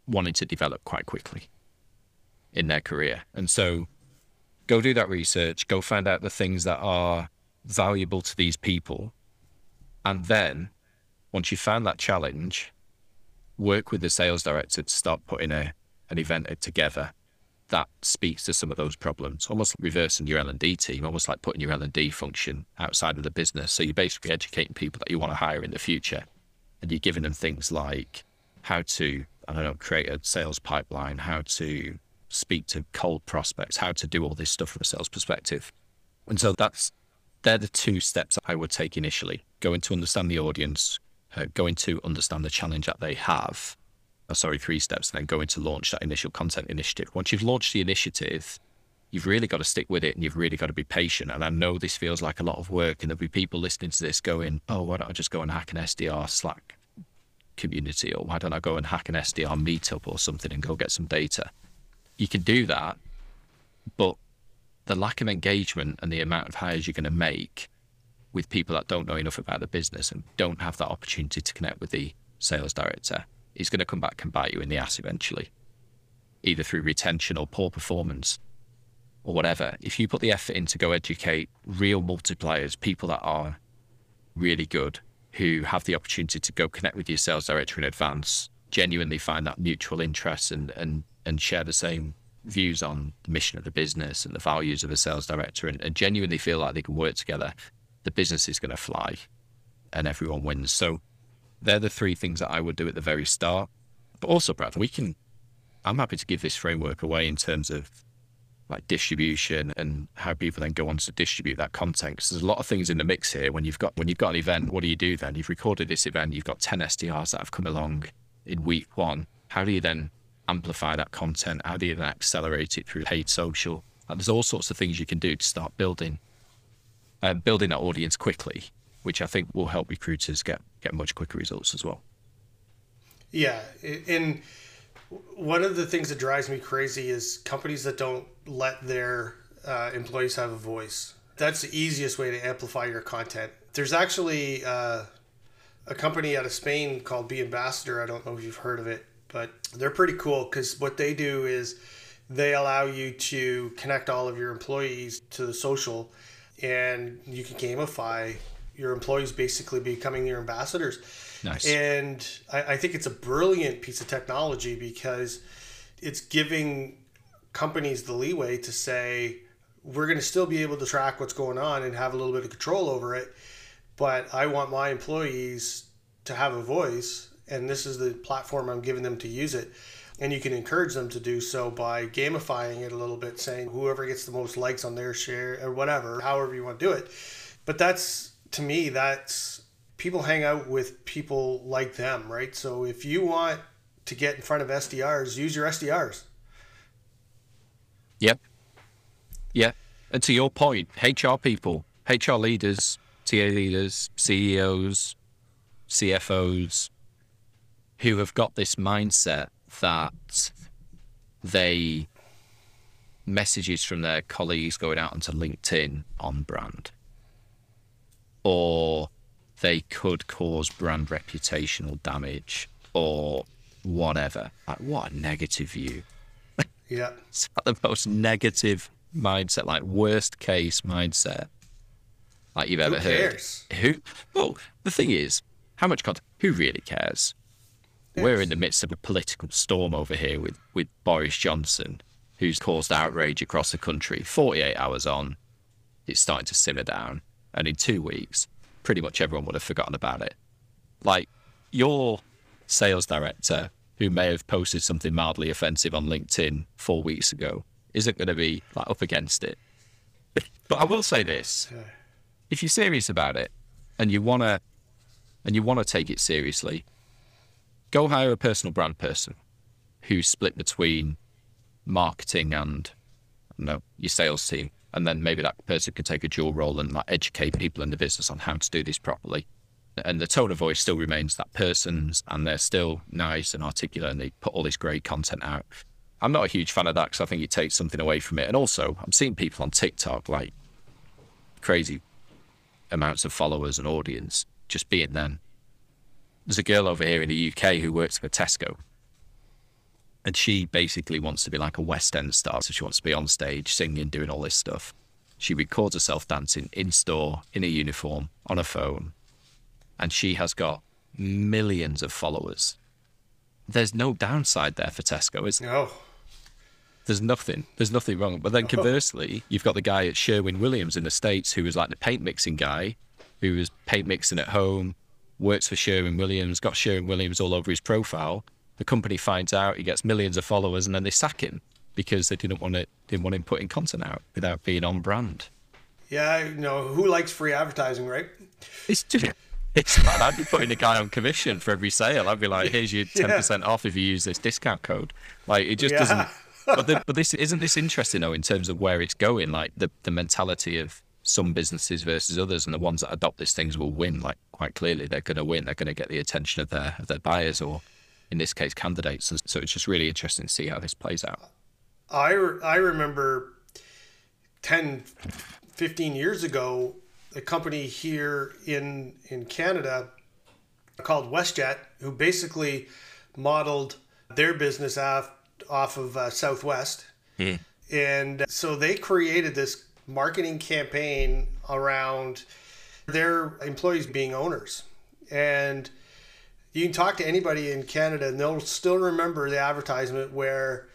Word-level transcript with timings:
wanting 0.08 0.34
to 0.34 0.46
develop 0.46 0.84
quite 0.84 1.06
quickly 1.06 1.44
in 2.54 2.68
their 2.68 2.82
career. 2.82 3.24
And 3.34 3.50
so 3.50 3.88
go 4.68 4.82
do 4.82 4.94
that 4.94 5.10
research, 5.10 5.68
go 5.68 5.82
find 5.82 6.08
out 6.08 6.22
the 6.22 6.30
things 6.30 6.64
that 6.64 6.80
are 6.80 7.30
valuable 7.66 8.22
to 8.22 8.36
these 8.36 8.58
people. 8.58 9.14
And 10.06 10.26
then 10.26 10.70
once 11.32 11.52
you've 11.52 11.60
found 11.60 11.86
that 11.86 11.98
challenge, 11.98 12.74
work 13.58 13.92
with 13.92 14.02
the 14.02 14.10
sales 14.10 14.44
director 14.44 14.84
to 14.84 14.94
start 14.94 15.22
putting 15.26 15.52
a, 15.52 15.74
an 16.10 16.20
event 16.20 16.48
together 16.62 17.12
that 17.70 17.90
speaks 18.02 18.46
to 18.46 18.54
some 18.54 18.72
of 18.72 18.78
those 18.78 18.96
problems, 18.96 19.48
almost 19.48 19.76
like 19.78 19.84
reversing 19.84 20.28
your 20.28 20.40
L&D 20.40 20.76
team, 20.78 21.06
almost 21.06 21.28
like 21.28 21.42
putting 21.42 21.62
your 21.62 21.72
L&D 21.72 22.10
function 22.12 22.66
outside 22.80 23.18
of 23.18 23.24
the 23.24 23.32
business. 23.32 23.72
So 23.72 23.84
you're 23.84 23.94
basically 23.94 24.32
educating 24.32 24.74
people 24.74 25.00
that 25.00 25.12
you 25.12 25.20
want 25.20 25.32
to 25.32 25.36
hire 25.36 25.62
in 25.64 25.72
the 25.72 25.80
future. 25.80 26.24
And 26.82 26.92
you're 26.92 27.00
giving 27.00 27.24
them 27.24 27.34
things 27.34 27.72
like 27.72 28.24
how 28.62 28.84
to, 28.84 29.26
I 29.48 29.54
don't 29.54 29.64
know, 29.64 29.74
create 29.74 30.10
a 30.10 30.20
sales 30.22 30.60
pipeline, 30.60 31.20
how 31.20 31.42
to 31.46 31.98
speak 32.30 32.68
to 32.68 32.86
cold 32.94 33.26
prospects, 33.26 33.78
how 33.78 33.92
to 33.94 34.08
do 34.08 34.24
all 34.24 34.36
this 34.36 34.52
stuff 34.52 34.70
from 34.70 34.82
a 34.82 34.86
sales 34.86 35.10
perspective. 35.10 35.72
And 36.28 36.40
so 36.40 36.54
that's, 36.54 36.92
they're 37.42 37.58
the 37.58 37.68
two 37.68 38.00
steps 38.00 38.38
I 38.46 38.56
would 38.56 38.72
take 38.72 38.98
initially. 38.98 39.44
Going 39.60 39.82
to 39.82 39.94
understand 39.94 40.30
the 40.30 40.40
audience, 40.40 41.00
uh, 41.36 41.46
going 41.54 41.76
to 41.76 42.00
understand 42.04 42.46
the 42.46 42.50
challenge 42.50 42.86
that 42.86 43.00
they 43.00 43.16
have, 43.16 43.77
oh, 44.30 44.34
sorry, 44.34 44.58
three 44.58 44.80
steps, 44.80 45.12
and 45.12 45.20
then 45.20 45.26
going 45.26 45.48
to 45.48 45.60
launch 45.60 45.92
that 45.92 46.02
initial 46.02 46.32
content 46.32 46.68
initiative. 46.68 47.10
Once 47.14 47.32
you've 47.32 47.44
launched 47.44 47.74
the 47.74 47.82
initiative, 47.82 48.60
you've 49.12 49.26
really 49.26 49.48
got 49.48 49.58
to 49.58 49.64
stick 49.64 49.88
with 49.90 50.04
it 50.04 50.16
and 50.16 50.24
you've 50.24 50.36
really 50.36 50.58
got 50.58 50.68
to 50.68 50.74
be 50.74 50.84
patient. 50.84 51.32
And 51.32 51.44
I 51.44 51.50
know 51.50 51.78
this 51.78 51.96
feels 51.96 52.22
like 52.22 52.40
a 52.40 52.44
lot 52.44 52.58
of 52.58 52.70
work, 52.70 53.02
and 53.02 53.10
there'll 53.10 53.20
be 53.20 53.28
people 53.28 53.60
listening 53.60 53.92
to 53.92 54.04
this 54.04 54.20
going, 54.20 54.62
oh, 54.68 54.84
why 54.84 54.98
don't 54.98 55.10
I 55.10 55.14
just 55.14 55.32
go 55.32 55.42
and 55.42 55.52
hack 55.52 55.72
an 55.72 55.80
SDR 55.80 56.30
Slack 56.30 56.78
community, 57.56 58.14
or 58.14 58.26
why 58.26 58.38
don't 58.38 58.54
I 58.54 58.60
go 58.60 58.78
and 58.78 58.88
hack 58.88 59.10
an 59.10 59.16
SDR 59.16 59.62
meetup 59.62 60.08
or 60.08 60.20
something 60.20 60.52
and 60.52 60.62
go 60.62 60.76
get 60.76 60.92
some 60.92 61.06
data? 61.06 61.50
You 62.18 62.28
can 62.28 62.42
do 62.42 62.66
that, 62.66 62.98
but 63.96 64.16
the 64.86 64.96
lack 64.96 65.22
of 65.22 65.30
engagement 65.30 66.00
and 66.02 66.12
the 66.12 66.22
amount 66.22 66.50
of 66.50 66.56
hires 66.56 66.88
you're 66.88 66.94
going 66.94 67.04
to 67.04 67.12
make 67.12 67.70
with 68.34 68.50
people 68.50 68.76
that 68.76 68.88
don't 68.88 69.08
know 69.08 69.16
enough 69.16 69.38
about 69.38 69.60
the 69.60 69.68
business 69.68 70.12
and 70.12 70.24
don't 70.36 70.62
have 70.62 70.78
that 70.78 70.88
opportunity 70.88 71.42
to 71.42 71.54
connect 71.54 71.80
with 71.80 71.92
the 71.92 72.14
sales 72.40 72.74
director 72.74 73.26
is 73.58 73.70
going 73.70 73.80
to 73.80 73.86
come 73.86 74.00
back 74.00 74.24
and 74.24 74.32
bite 74.32 74.54
you 74.54 74.62
in 74.62 74.70
the 74.70 74.78
ass 74.78 75.00
eventually, 75.00 75.50
either 76.44 76.64
through 76.64 76.82
retention 76.82 77.38
or 77.38 77.46
poor 77.46 77.70
performance 77.70 78.40
or 79.24 79.34
whatever. 79.34 79.76
If 79.82 80.00
you 80.00 80.08
put 80.08 80.22
the 80.22 80.32
effort 80.32 80.56
in 80.56 80.66
to 80.68 80.78
go 80.78 80.92
educate 80.92 81.50
real 81.66 82.02
multipliers, 82.02 82.80
people 82.80 83.10
that 83.10 83.20
are 83.22 83.60
really 84.36 84.66
good, 84.66 85.00
who 85.34 85.64
have 85.64 85.84
the 85.84 85.96
opportunity 85.96 86.40
to 86.40 86.52
go 86.54 86.70
connect 86.70 86.96
with 86.96 87.10
your 87.10 87.18
sales 87.18 87.48
director 87.48 87.80
in 87.80 87.84
advance, 87.84 88.50
genuinely 88.72 89.18
find 89.18 89.46
that 89.46 89.60
mutual 89.60 90.02
interest 90.02 90.52
and, 90.52 90.72
and, 90.72 91.04
and 91.26 91.42
share 91.42 91.64
the 91.64 91.74
same 91.74 92.14
views 92.46 92.82
on 92.82 93.14
the 93.24 93.32
mission 93.32 93.58
of 93.58 93.66
the 93.66 93.72
business 93.72 94.26
and 94.26 94.34
the 94.34 94.40
values 94.40 94.84
of 94.84 94.92
a 94.92 94.98
sales 94.98 95.28
director 95.28 95.68
and, 95.68 95.82
and 95.82 95.96
genuinely 95.96 96.38
feel 96.38 96.60
like 96.60 96.74
they 96.74 96.82
can 96.82 96.96
work 96.96 97.16
together, 97.16 97.54
the 98.04 98.12
business 98.12 98.48
is 98.48 98.60
going 98.60 98.72
to 98.72 98.78
fly 98.78 99.16
and 99.94 100.08
everyone 100.08 100.44
wins. 100.44 100.72
So 100.72 101.02
they're 101.62 101.80
the 101.80 101.90
three 101.90 102.16
things 102.16 102.40
that 102.40 102.52
I 102.52 102.62
would 102.62 102.76
do 102.76 102.88
at 102.88 102.96
the 102.96 103.02
very 103.02 103.26
start. 103.26 103.70
But 104.20 104.30
also, 104.30 104.54
Brad, 104.54 104.76
we 104.76 104.88
can. 104.88 105.16
I'm 105.86 105.98
happy 105.98 106.18
to 106.18 106.26
give 106.26 106.42
this 106.42 106.56
framework 106.56 107.02
away 107.02 107.28
in 107.28 107.36
terms 107.36 107.70
of 107.70 107.90
like 108.70 108.86
distribution 108.88 109.74
and 109.78 110.08
how 110.16 110.34
people 110.34 110.62
then 110.62 110.74
go 110.74 110.90
on 110.90 110.98
to 110.98 111.12
distribute 111.12 111.58
that 111.58 111.72
content. 111.72 112.18
Because 112.18 112.32
there's 112.32 112.42
a 112.42 112.46
lot 112.46 112.58
of 112.58 112.66
things 112.66 112.90
in 112.90 112.98
the 112.98 113.04
mix 113.04 113.32
here. 113.34 113.52
When 113.52 113.64
you've 113.64 113.80
got 113.80 113.96
when 113.96 114.08
you've 114.08 114.18
got 114.18 114.32
an 114.32 114.36
event, 114.36 114.72
what 114.72 114.82
do 114.82 114.88
you 114.88 114.96
do 114.96 115.16
then? 115.16 115.36
You've 115.36 115.50
recorded 115.50 115.88
this 115.88 116.06
event. 116.06 116.34
You've 116.34 116.44
got 116.44 116.60
10 116.60 116.80
SDRs 116.80 117.32
that 117.32 117.40
have 117.40 117.52
come 117.52 117.68
along 117.68 118.06
in 118.46 118.64
week 118.64 118.98
one. 118.98 119.28
How 119.50 119.64
do 119.64 119.72
you 119.72 119.82
then 119.82 120.12
amplify 120.48 120.96
that 120.96 121.12
content? 121.12 121.62
How 121.64 121.78
do 121.78 121.86
you 121.86 121.96
then 121.96 122.08
accelerate 122.08 122.78
it 122.78 122.88
through 122.88 123.04
paid 123.04 123.30
social? 123.30 123.84
Like, 124.10 124.18
there's 124.18 124.30
all 124.30 124.44
sorts 124.44 124.72
of 124.72 124.78
things 124.78 125.00
you 125.00 125.06
can 125.06 125.20
do 125.20 125.36
to 125.36 125.46
start 125.46 125.76
building, 125.78 126.20
uh, 127.22 127.34
building 127.34 127.70
that 127.70 127.80
audience 127.80 128.16
quickly, 128.16 128.66
which 129.04 129.22
I 129.22 129.26
think 129.26 129.50
will 129.54 129.68
help 129.68 129.90
recruiters 129.90 130.44
get 130.44 130.62
get 130.88 130.94
much 130.94 131.16
quicker 131.16 131.38
results 131.38 131.74
as 131.74 131.84
well. 131.84 132.02
Yeah, 133.32 133.60
and 134.08 134.42
one 135.36 135.64
of 135.64 135.76
the 135.76 135.86
things 135.86 136.10
that 136.10 136.18
drives 136.18 136.50
me 136.50 136.60
crazy 136.60 137.10
is 137.10 137.40
companies 137.40 137.84
that 137.84 137.98
don't 137.98 138.26
let 138.46 138.86
their 138.86 139.36
uh, 139.66 139.92
employees 139.94 140.36
have 140.36 140.52
a 140.52 140.56
voice. 140.56 141.14
That's 141.36 141.62
the 141.62 141.78
easiest 141.78 142.18
way 142.18 142.32
to 142.32 142.48
amplify 142.48 142.86
your 142.86 143.02
content. 143.02 143.52
There's 143.74 143.94
actually 143.94 144.64
uh, 144.64 145.04
a 145.86 145.96
company 145.96 146.38
out 146.38 146.46
of 146.46 146.52
Spain 146.52 147.02
called 147.02 147.28
Be 147.28 147.42
Ambassador. 147.42 148.02
I 148.02 148.06
don't 148.06 148.26
know 148.26 148.36
if 148.38 148.44
you've 148.44 148.56
heard 148.56 148.80
of 148.80 148.88
it, 148.88 149.06
but 149.28 149.52
they're 149.76 149.92
pretty 149.92 150.14
cool 150.14 150.46
because 150.46 150.80
what 150.80 150.96
they 150.98 151.14
do 151.14 151.46
is 151.46 151.76
they 152.30 152.54
allow 152.54 152.86
you 152.86 153.12
to 153.12 153.72
connect 153.78 154.10
all 154.10 154.28
of 154.28 154.38
your 154.38 154.52
employees 154.52 155.20
to 155.32 155.46
the 155.46 155.54
social 155.54 156.12
and 156.64 157.20
you 157.26 157.44
can 157.44 157.56
gamify 157.58 158.36
your 158.78 158.94
employees 158.94 159.32
basically 159.32 159.80
becoming 159.80 160.26
your 160.26 160.40
ambassadors. 160.40 161.00
Nice. 161.44 161.66
And 161.68 162.26
I, 162.52 162.74
I 162.74 162.78
think 162.78 162.96
it's 162.96 163.06
a 163.06 163.12
brilliant 163.12 163.82
piece 163.82 164.02
of 164.02 164.08
technology 164.08 164.76
because 164.76 165.42
it's 166.02 166.22
giving 166.22 166.98
companies 167.54 168.04
the 168.04 168.14
leeway 168.14 168.58
to 168.60 168.72
say, 168.72 169.38
we're 169.84 170.06
going 170.06 170.20
to 170.20 170.24
still 170.24 170.46
be 170.46 170.62
able 170.62 170.78
to 170.78 170.86
track 170.86 171.20
what's 171.20 171.34
going 171.34 171.58
on 171.58 171.84
and 171.84 171.96
have 171.96 172.14
a 172.14 172.18
little 172.18 172.34
bit 172.34 172.44
of 172.44 172.50
control 172.50 172.90
over 172.90 173.16
it. 173.16 173.34
But 173.96 174.34
I 174.34 174.46
want 174.46 174.70
my 174.70 174.90
employees 174.90 175.86
to 176.26 176.36
have 176.36 176.54
a 176.54 176.62
voice, 176.62 177.30
and 177.48 177.70
this 177.70 177.86
is 177.86 177.98
the 177.98 178.12
platform 178.12 178.70
I'm 178.70 178.82
giving 178.82 179.02
them 179.02 179.18
to 179.18 179.28
use 179.28 179.56
it. 179.56 179.72
And 180.20 180.34
you 180.34 180.40
can 180.40 180.52
encourage 180.52 180.94
them 180.94 181.10
to 181.10 181.20
do 181.20 181.40
so 181.40 181.72
by 181.72 182.08
gamifying 182.08 182.82
it 182.82 182.92
a 182.92 182.98
little 182.98 183.18
bit, 183.18 183.40
saying 183.40 183.70
whoever 183.70 184.06
gets 184.06 184.26
the 184.26 184.32
most 184.32 184.58
likes 184.58 184.84
on 184.84 184.96
their 184.96 185.14
share 185.14 185.60
or 185.64 185.72
whatever, 185.72 186.20
however 186.22 186.54
you 186.54 186.64
want 186.64 186.80
to 186.80 186.86
do 186.86 186.92
it. 186.92 187.08
But 187.66 187.78
that's, 187.78 188.32
to 188.52 188.62
me, 188.62 188.90
that's 188.90 189.62
people 189.98 190.24
hang 190.24 190.44
out 190.44 190.68
with 190.68 191.04
people 191.06 191.62
like 191.66 191.96
them, 191.96 192.32
right? 192.32 192.56
So 192.56 192.86
if 192.86 193.06
you 193.06 193.26
want 193.26 193.60
to 194.06 194.16
get 194.16 194.36
in 194.36 194.42
front 194.42 194.62
of 194.62 194.70
SDRs, 194.70 195.38
use 195.38 195.56
your 195.56 195.68
SDRs. 195.68 196.24
Yep. 198.20 198.40
Yeah. 199.54 199.72
And 200.12 200.24
to 200.24 200.34
your 200.34 200.50
point, 200.50 200.90
HR 201.02 201.36
people, 201.36 201.86
HR 202.10 202.34
leaders, 202.34 202.98
TA 203.26 203.48
leaders, 203.48 204.10
CEOs, 204.16 205.16
CFOs, 205.90 206.90
who 208.00 208.18
have 208.18 208.34
got 208.34 208.56
this 208.56 208.76
mindset 208.76 209.48
that 209.82 210.52
they 211.44 212.08
messages 213.26 213.84
from 213.84 214.02
their 214.02 214.22
colleagues 214.22 214.78
going 214.78 214.98
out 214.98 215.12
onto 215.14 215.32
LinkedIn 215.32 216.04
on 216.20 216.44
brand, 216.44 216.92
or 218.48 219.10
they 219.60 219.82
could 219.82 220.26
cause 220.28 220.70
brand 220.70 221.08
reputational 221.10 222.02
damage, 222.02 222.70
or 222.94 223.46
whatever. 223.84 224.52
Like, 224.68 224.78
what 224.78 225.12
a 225.12 225.16
negative 225.16 225.70
view. 225.72 226.04
Yeah. 226.90 227.12
it's 227.28 227.50
like 227.66 227.76
the 227.76 227.88
most 227.90 228.08
negative 228.08 228.90
mindset, 229.14 229.66
like 229.66 229.84
worst 229.84 230.40
case 230.40 230.80
mindset, 230.82 231.48
like 232.56 232.70
you've 232.70 232.80
ever 232.80 232.98
Who 232.98 233.10
heard. 233.10 233.32
cares? 233.32 233.66
Who? 233.82 233.96
Well, 234.34 234.58
the 234.86 234.92
thing 234.92 235.12
is, 235.12 235.42
how 235.76 235.88
much 235.88 236.02
content? 236.06 236.24
Who 236.40 236.54
really 236.54 236.80
cares? 236.86 237.36
We're 238.16 238.40
in 238.40 238.48
the 238.48 238.56
midst 238.56 238.86
of 238.86 238.92
a 238.94 238.96
political 238.96 239.50
storm 239.52 239.94
over 239.94 240.16
here 240.16 240.40
with, 240.40 240.58
with 240.74 240.88
Boris 241.04 241.36
Johnson, 241.36 242.00
who's 242.38 242.58
caused 242.58 242.90
outrage 242.90 243.42
across 243.42 243.74
the 243.74 243.78
country. 243.78 244.24
48 244.24 244.76
hours 244.78 245.06
on, 245.06 245.36
it's 246.08 246.22
starting 246.22 246.46
to 246.46 246.56
simmer 246.56 246.84
down. 246.84 247.22
And 247.58 247.68
in 247.68 247.76
two 247.76 248.02
weeks, 248.02 248.48
pretty 248.84 249.02
much 249.02 249.20
everyone 249.20 249.46
would 249.46 249.56
have 249.56 249.64
forgotten 249.64 249.96
about 249.96 250.22
it. 250.22 250.36
Like, 251.04 251.28
your 251.72 252.22
sales 252.68 253.06
director, 253.06 253.72
who 253.98 254.10
may 254.12 254.28
have 254.28 254.46
posted 254.46 254.84
something 254.84 255.14
mildly 255.14 255.50
offensive 255.50 255.96
on 255.96 256.06
LinkedIn 256.06 256.66
four 256.76 257.02
weeks 257.02 257.34
ago, 257.34 257.66
isn't 257.96 258.18
going 258.18 258.28
to 258.28 258.36
be 258.36 258.62
like 258.76 258.90
up 258.90 259.02
against 259.02 259.44
it. 259.44 259.58
But 260.68 260.80
I 260.80 260.84
will 260.86 261.02
say 261.02 261.24
this: 261.24 261.68
if 262.52 262.62
you're 262.62 262.70
serious 262.70 263.10
about 263.10 263.36
it 263.36 263.52
and 263.98 264.12
you 264.12 264.22
wanna 264.22 264.62
and 265.44 265.56
you 265.56 265.64
want 265.64 265.80
to 265.80 265.86
take 265.86 266.12
it 266.12 266.20
seriously, 266.20 266.86
go 267.90 268.08
hire 268.08 268.32
a 268.32 268.38
personal 268.38 268.72
brand 268.72 269.00
person 269.00 269.34
who's 270.04 270.28
split 270.28 270.56
between 270.58 271.18
marketing 271.86 272.54
and 272.54 272.92
no, 273.58 273.82
your 273.98 274.10
sales 274.10 274.48
team, 274.48 274.70
and 274.98 275.08
then 275.08 275.22
maybe 275.22 275.44
that 275.44 275.64
person 275.68 275.94
can 275.94 276.04
take 276.04 276.24
a 276.24 276.28
dual 276.28 276.54
role 276.54 276.80
and 276.80 276.92
like 276.92 277.06
educate 277.08 277.58
people 277.58 277.84
in 277.84 277.92
the 277.92 277.98
business 277.98 278.32
on 278.32 278.40
how 278.40 278.56
to 278.56 278.70
do 278.70 278.84
this 278.84 278.98
properly. 278.98 279.46
And 280.04 280.20
the 280.20 280.28
tone 280.28 280.52
of 280.52 280.58
voice 280.58 280.80
still 280.80 280.98
remains 280.98 281.36
that 281.36 281.54
person's, 281.54 282.24
and 282.28 282.46
they're 282.46 282.58
still 282.58 283.02
nice 283.12 283.54
and 283.54 283.64
articulate, 283.64 284.12
and 284.12 284.20
they 284.20 284.32
put 284.42 284.54
all 284.54 284.64
this 284.64 284.76
great 284.76 285.04
content 285.04 285.44
out. 285.44 285.66
I'm 286.20 286.32
not 286.32 286.46
a 286.46 286.48
huge 286.48 286.72
fan 286.72 286.88
of 286.88 286.96
that 286.96 287.06
because 287.06 287.22
I 287.22 287.26
think 287.26 287.44
it 287.44 287.52
takes 287.52 287.76
something 287.76 288.02
away 288.02 288.20
from 288.20 288.40
it. 288.40 288.48
And 288.48 288.56
also, 288.56 288.98
I'm 289.04 289.12
seeing 289.12 289.36
people 289.36 289.64
on 289.64 289.72
TikTok 289.72 290.30
like 290.30 290.54
crazy 291.62 292.02
amounts 292.92 293.24
of 293.24 293.32
followers 293.32 293.78
and 293.78 293.88
audience 293.88 294.46
just 294.68 294.90
being 294.90 295.14
them. 295.14 295.40
There's 296.48 296.58
a 296.58 296.64
girl 296.64 296.88
over 296.88 297.04
here 297.04 297.22
in 297.22 297.30
the 297.30 297.54
UK 297.56 297.76
who 297.76 297.94
works 297.94 298.18
for 298.18 298.30
Tesco. 298.30 298.78
And 300.28 300.36
she 300.36 300.66
basically 300.66 301.22
wants 301.22 301.46
to 301.46 301.50
be 301.50 301.58
like 301.58 301.78
a 301.78 301.82
West 301.82 302.14
End 302.14 302.36
star. 302.36 302.62
So 302.62 302.74
she 302.74 302.84
wants 302.84 302.98
to 302.98 303.04
be 303.04 303.14
on 303.14 303.30
stage, 303.30 303.74
singing, 303.74 304.10
doing 304.10 304.30
all 304.30 304.42
this 304.42 304.56
stuff. 304.56 304.94
She 305.38 305.54
records 305.54 305.96
herself 305.96 306.28
dancing 306.28 306.68
in 306.74 306.92
store, 306.92 307.44
in 307.54 307.64
a 307.64 307.68
uniform, 307.68 308.28
on 308.46 308.60
a 308.60 308.66
phone. 308.66 309.14
And 309.98 310.12
she 310.12 310.34
has 310.34 310.54
got 310.54 310.82
millions 311.18 312.04
of 312.04 312.12
followers. 312.12 312.76
There's 313.70 313.96
no 313.96 314.14
downside 314.14 314.76
there 314.76 314.92
for 314.92 315.02
Tesco, 315.02 315.48
is 315.48 315.60
there? 315.60 315.72
No. 315.72 315.92
There's 317.06 317.22
nothing. 317.22 317.66
There's 317.78 317.94
nothing 317.94 318.20
wrong. 318.20 318.40
But 318.40 318.52
then 318.52 318.68
conversely, 318.68 319.44
you've 319.48 319.64
got 319.64 319.76
the 319.76 319.82
guy 319.82 320.08
at 320.08 320.18
Sherwin 320.18 320.60
Williams 320.60 320.98
in 320.98 321.06
the 321.06 321.10
States 321.10 321.54
who 321.54 321.64
was 321.64 321.78
like 321.78 321.88
the 321.90 321.96
paint 321.96 322.22
mixing 322.22 322.58
guy, 322.58 322.98
who 323.40 323.56
was 323.56 323.72
paint 323.86 324.08
mixing 324.08 324.40
at 324.40 324.50
home, 324.50 324.96
works 325.40 325.70
for 325.70 325.78
Sherwin 325.78 326.18
Williams, 326.18 326.60
got 326.60 326.76
Sherwin 326.76 327.08
Williams 327.08 327.40
all 327.40 327.54
over 327.54 327.72
his 327.72 327.80
profile. 327.80 328.44
The 328.78 328.86
company 328.86 329.18
finds 329.18 329.54
out 329.54 329.78
he 329.78 329.84
gets 329.84 330.06
millions 330.06 330.38
of 330.38 330.46
followers 330.46 330.86
and 330.86 330.94
then 330.96 331.04
they 331.04 331.10
sack 331.10 331.42
him 331.42 331.62
because 331.96 332.30
they 332.30 332.36
didn't 332.36 332.62
want 332.62 332.76
it 332.76 332.90
didn't 333.08 333.24
want 333.24 333.36
him 333.36 333.44
putting 333.44 333.68
content 333.68 334.06
out 334.06 334.22
without 334.36 334.64
being 334.64 334.84
on 334.84 335.00
brand. 335.02 335.50
Yeah, 336.10 336.44
you 336.46 336.56
know, 336.56 336.84
who 336.84 337.06
likes 337.08 337.32
free 337.32 337.54
advertising, 337.54 338.06
right? 338.06 338.28
It's 338.88 339.04
just 339.04 339.26
it's 339.76 340.02
bad. 340.04 340.22
I'd 340.22 340.38
be 340.38 340.44
putting 340.46 340.72
a 340.72 340.76
guy 340.76 340.98
on 341.00 341.10
commission 341.10 341.60
for 341.60 341.72
every 341.72 341.90
sale. 341.90 342.30
I'd 342.30 342.40
be 342.40 342.48
like, 342.48 342.70
here's 342.72 342.94
your 342.94 343.06
ten 343.16 343.30
percent 343.30 343.64
off 343.64 343.86
if 343.86 343.96
you 343.96 344.04
use 344.04 344.24
this 344.24 344.38
discount 344.38 344.82
code. 344.84 345.12
Like 345.48 345.66
it 345.66 345.78
just 345.78 345.94
Yeah. 345.94 346.00
doesn't 346.00 346.28
but, 346.68 346.88
the, 346.88 347.04
but 347.06 347.16
this 347.16 347.34
isn't 347.34 347.60
this 347.60 347.78
interesting 347.78 348.22
though 348.22 348.34
in 348.34 348.42
terms 348.42 348.70
of 348.70 348.80
where 348.80 349.02
it's 349.02 349.14
going 349.14 349.52
like 349.52 349.72
the, 349.78 349.90
the 350.04 350.12
mentality 350.12 350.78
of 350.78 351.02
some 351.24 351.52
businesses 351.54 352.04
versus 352.04 352.38
others 352.38 352.66
and 352.66 352.74
the 352.74 352.80
ones 352.80 353.02
that 353.02 353.12
adopt 353.12 353.38
these 353.38 353.54
things 353.54 353.78
will 353.78 353.92
win 353.92 354.20
like 354.22 354.38
quite 354.52 354.76
clearly 354.76 355.08
they're 355.08 355.22
going 355.22 355.36
to 355.38 355.44
win 355.46 355.66
they're 355.66 355.74
going 355.74 355.88
to 355.88 355.94
get 355.94 356.08
the 356.10 356.20
attention 356.20 356.62
of 356.62 356.70
their 356.70 356.96
of 357.00 357.08
their 357.08 357.20
buyers 357.20 357.62
or 357.62 357.82
in 358.32 358.38
this 358.38 358.54
case 358.54 358.74
candidates 358.74 359.32
and 359.32 359.42
so 359.46 359.60
it's 359.60 359.72
just 359.72 359.88
really 359.88 360.08
interesting 360.08 360.46
to 360.46 360.54
see 360.54 360.68
how 360.68 360.80
this 360.80 360.94
plays 360.94 361.24
out 361.24 361.52
I, 362.10 362.32
I 362.64 362.76
remember 362.78 363.54
10, 364.62 365.04
15 365.74 366.16
years 366.16 366.44
ago, 366.44 366.96
a 367.36 367.42
company 367.42 367.86
here 367.86 368.54
in, 368.66 369.14
in 369.30 369.46
Canada 369.46 370.10
called 371.04 371.32
WestJet, 371.32 371.78
who 372.02 372.12
basically 372.12 372.88
modeled 373.36 373.98
their 374.36 374.54
business 374.54 374.98
off, 374.98 375.32
off 375.70 375.98
of 375.98 376.18
uh, 376.18 376.30
Southwest. 376.30 377.06
And 377.92 378.46
so 378.50 378.76
they 378.76 378.96
created 378.96 379.54
this 379.54 379.86
marketing 380.08 380.60
campaign 380.60 381.48
around 381.70 382.46
their 383.06 383.58
employees 383.62 384.08
being 384.08 384.34
owners. 384.34 384.84
And 385.30 385.90
you 386.78 386.84
can 386.84 386.94
talk 386.94 387.18
to 387.18 387.28
anybody 387.28 387.72
in 387.72 387.82
Canada 387.82 388.28
and 388.28 388.40
they'll 388.40 388.60
still 388.60 388.98
remember 388.98 389.50
the 389.50 389.58
advertisement 389.58 390.32
where 390.32 390.88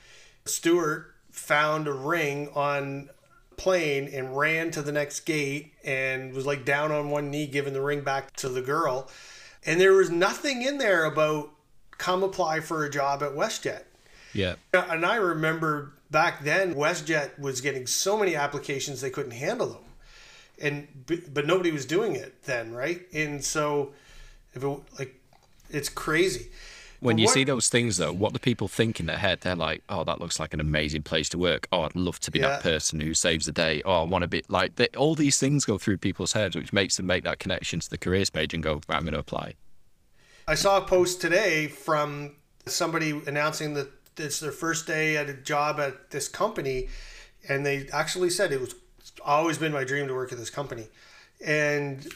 Stewart 0.45 1.13
found 1.33 1.89
a 1.89 1.93
ring 1.93 2.49
on 2.55 3.11
a 3.51 3.55
plane 3.57 4.09
and 4.13 4.37
ran 4.37 4.71
to 4.71 4.81
the 4.81 4.93
next 4.93 5.21
gate 5.21 5.73
and 5.85 6.35
was 6.35 6.47
like 6.47 6.65
down 6.65 6.93
on 6.93 7.11
one 7.11 7.33
knee 7.33 7.49
giving 7.49 7.73
the 7.73 7.81
ring 7.81 8.03
back 8.03 8.33
to 8.37 8.49
the 8.49 8.63
girl. 8.63 9.11
And 9.67 9.81
there 9.81 9.93
was 9.93 10.09
nothing 10.09 10.63
in 10.63 10.79
there 10.79 11.05
about 11.05 11.51
come 11.99 12.23
apply 12.23 12.61
for 12.61 12.85
a 12.85 12.91
job 12.91 13.21
at 13.25 13.33
WestJet. 13.33 13.83
Yeah. 14.35 14.55
And 14.73 15.05
I 15.05 15.17
remember 15.17 15.95
back 16.13 16.45
then 16.45 16.77
WestJet 16.77 17.41
was 17.41 17.61
getting 17.61 17.89
so 17.89 18.17
many 18.17 18.37
applications 18.37 19.01
they 19.01 19.11
couldn't 19.11 19.33
handle 19.33 19.67
them. 19.67 19.85
And 20.61 21.27
but 21.35 21.45
nobody 21.45 21.73
was 21.73 21.87
doing 21.87 22.15
it 22.15 22.45
then, 22.45 22.73
right? 22.73 23.03
And 23.13 23.45
so 23.45 23.95
if 24.55 24.63
it, 24.63 24.81
like 24.97 25.19
it's 25.73 25.89
crazy. 25.89 26.51
When 27.01 27.17
But 27.17 27.21
you 27.23 27.27
what- 27.27 27.35
see 27.35 27.43
those 27.45 27.69
things, 27.69 27.97
though, 27.97 28.13
what 28.13 28.33
do 28.33 28.39
people 28.39 28.69
think 28.69 29.01
in 29.01 29.07
their 29.07 29.19
head? 29.19 29.41
They're 29.41 29.57
like, 29.57 29.83
"Oh, 29.89 30.05
that 30.05 30.21
looks 30.21 30.39
like 30.39 30.55
an 30.55 30.61
amazing 30.61 31.03
place 31.03 31.29
to 31.31 31.39
work. 31.39 31.67
Oh, 31.73 31.83
I'd 31.83 31.97
love 31.97 32.21
to 32.21 32.31
be 32.31 32.39
Yeah. 32.39 32.49
that 32.51 32.63
person 32.63 33.01
who 33.01 33.13
saves 33.13 33.47
the 33.47 33.51
day. 33.53 33.83
Oh, 33.85 34.03
I 34.03 34.05
want 34.05 34.23
to 34.23 34.29
be 34.29 34.45
like." 34.49 34.77
They, 34.77 34.87
all 34.97 35.17
these 35.17 35.37
things 35.39 35.65
go 35.65 35.79
through 35.79 35.99
people's 35.99 36.33
heads, 36.35 36.55
which 36.55 36.73
makes 36.73 36.97
them 36.97 37.07
make 37.07 37.25
that 37.25 37.41
connection 37.41 37.81
to 37.81 37.91
the 37.91 37.99
careers 37.99 38.31
page 38.31 38.55
and 38.55 38.63
go, 38.63 38.75
right, 38.89 38.97
"I'm 38.99 39.03
going 39.03 39.15
to 39.15 39.19
apply." 39.19 39.55
I 40.47 40.55
saw 40.55 40.77
a 40.79 40.83
post 40.83 41.21
today 41.21 41.67
from 41.67 42.37
somebody 42.67 43.11
announcing 43.27 43.75
that 43.75 43.89
it's 44.17 44.39
their 44.39 44.53
first 44.53 44.87
day 44.87 45.17
at 45.17 45.29
a 45.29 45.35
job 45.35 45.81
at 45.81 46.11
this 46.11 46.29
company, 46.29 46.89
and 47.49 47.67
they 47.67 47.89
actually 47.93 48.31
said 48.31 48.53
it 48.53 48.61
was 48.61 48.77
always 49.25 49.59
been 49.59 49.73
my 49.73 49.83
dream 49.83 50.07
to 50.07 50.15
work 50.15 50.31
at 50.31 50.39
this 50.39 50.51
company, 50.51 50.87
and 51.45 52.07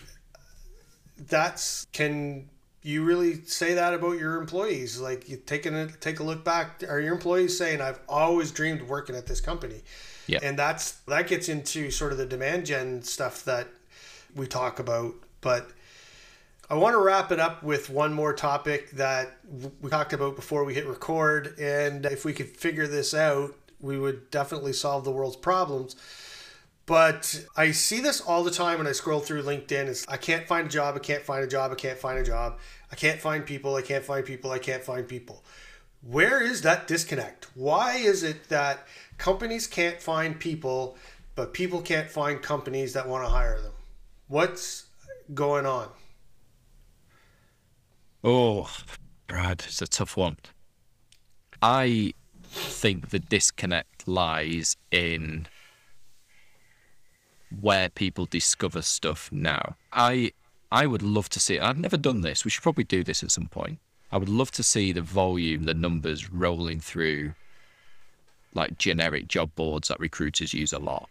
that's 1.18 1.86
can 1.92 2.48
you 2.86 3.02
really 3.02 3.42
say 3.44 3.74
that 3.74 3.94
about 3.94 4.18
your 4.18 4.40
employees? 4.40 5.00
Like 5.00 5.28
you 5.28 5.38
taking 5.38 5.74
a 5.74 5.88
take 5.88 6.20
a 6.20 6.22
look 6.22 6.44
back, 6.44 6.84
are 6.88 7.00
your 7.00 7.12
employees 7.12 7.58
saying 7.58 7.80
I've 7.80 7.98
always 8.08 8.52
dreamed 8.52 8.80
of 8.80 8.88
working 8.88 9.16
at 9.16 9.26
this 9.26 9.40
company? 9.40 9.82
Yeah. 10.28 10.40
and 10.42 10.58
that's 10.58 10.92
that 11.06 11.28
gets 11.28 11.48
into 11.48 11.90
sort 11.90 12.12
of 12.12 12.18
the 12.18 12.26
demand 12.26 12.66
gen 12.66 13.02
stuff 13.02 13.44
that 13.44 13.68
we 14.34 14.46
talk 14.46 14.78
about, 14.78 15.14
but. 15.40 15.70
I 16.68 16.74
want 16.74 16.94
to 16.94 16.98
wrap 16.98 17.30
it 17.30 17.38
up 17.38 17.62
with 17.62 17.90
one 17.90 18.12
more 18.12 18.32
topic 18.32 18.90
that 18.90 19.36
we 19.80 19.88
talked 19.88 20.12
about 20.12 20.34
before 20.34 20.64
we 20.64 20.74
hit 20.74 20.84
record. 20.84 21.56
And 21.60 22.04
if 22.06 22.24
we 22.24 22.32
could 22.32 22.48
figure 22.48 22.88
this 22.88 23.14
out, 23.14 23.54
we 23.80 24.00
would 24.00 24.32
definitely 24.32 24.72
solve 24.72 25.04
the 25.04 25.12
world's 25.12 25.36
problems. 25.36 25.94
But 26.86 27.44
I 27.56 27.72
see 27.72 28.00
this 28.00 28.20
all 28.20 28.44
the 28.44 28.50
time 28.52 28.78
when 28.78 28.86
I 28.86 28.92
scroll 28.92 29.18
through 29.18 29.42
LinkedIn. 29.42 29.88
It's 29.88 30.06
I 30.08 30.16
can't 30.16 30.46
find 30.46 30.68
a 30.68 30.70
job, 30.70 30.94
I 30.94 31.00
can't 31.00 31.22
find 31.22 31.44
a 31.44 31.48
job, 31.48 31.72
I 31.72 31.74
can't 31.74 31.98
find 31.98 32.18
a 32.18 32.24
job, 32.24 32.58
I 32.90 32.94
can't 32.94 33.20
find 33.20 33.44
people, 33.44 33.74
I 33.74 33.82
can't 33.82 34.04
find 34.04 34.24
people, 34.24 34.50
I 34.50 34.58
can't 34.58 34.82
find 34.82 35.06
people. 35.06 35.42
Where 36.02 36.40
is 36.40 36.62
that 36.62 36.86
disconnect? 36.86 37.48
Why 37.54 37.96
is 37.96 38.22
it 38.22 38.48
that 38.48 38.86
companies 39.18 39.66
can't 39.66 40.00
find 40.00 40.38
people, 40.38 40.96
but 41.34 41.52
people 41.52 41.82
can't 41.82 42.08
find 42.08 42.40
companies 42.40 42.92
that 42.92 43.08
want 43.08 43.24
to 43.24 43.30
hire 43.30 43.60
them? 43.60 43.72
What's 44.28 44.86
going 45.34 45.66
on? 45.66 45.88
Oh, 48.22 48.70
Brad, 49.26 49.64
it's 49.66 49.82
a 49.82 49.86
tough 49.86 50.16
one. 50.16 50.36
I 51.60 52.14
think 52.44 53.10
the 53.10 53.18
disconnect 53.18 54.06
lies 54.06 54.76
in 54.90 55.48
where 57.60 57.88
people 57.88 58.26
discover 58.26 58.82
stuff 58.82 59.30
now. 59.32 59.76
I 59.92 60.32
I 60.70 60.86
would 60.86 61.02
love 61.02 61.28
to 61.30 61.40
see. 61.40 61.58
I've 61.58 61.78
never 61.78 61.96
done 61.96 62.22
this. 62.22 62.44
We 62.44 62.50
should 62.50 62.62
probably 62.62 62.84
do 62.84 63.04
this 63.04 63.22
at 63.22 63.30
some 63.30 63.46
point. 63.46 63.78
I 64.10 64.18
would 64.18 64.28
love 64.28 64.50
to 64.52 64.62
see 64.62 64.92
the 64.92 65.02
volume, 65.02 65.64
the 65.64 65.74
numbers 65.74 66.30
rolling 66.30 66.80
through 66.80 67.34
like 68.54 68.78
generic 68.78 69.28
job 69.28 69.54
boards 69.54 69.88
that 69.88 70.00
recruiters 70.00 70.54
use 70.54 70.72
a 70.72 70.78
lot 70.78 71.08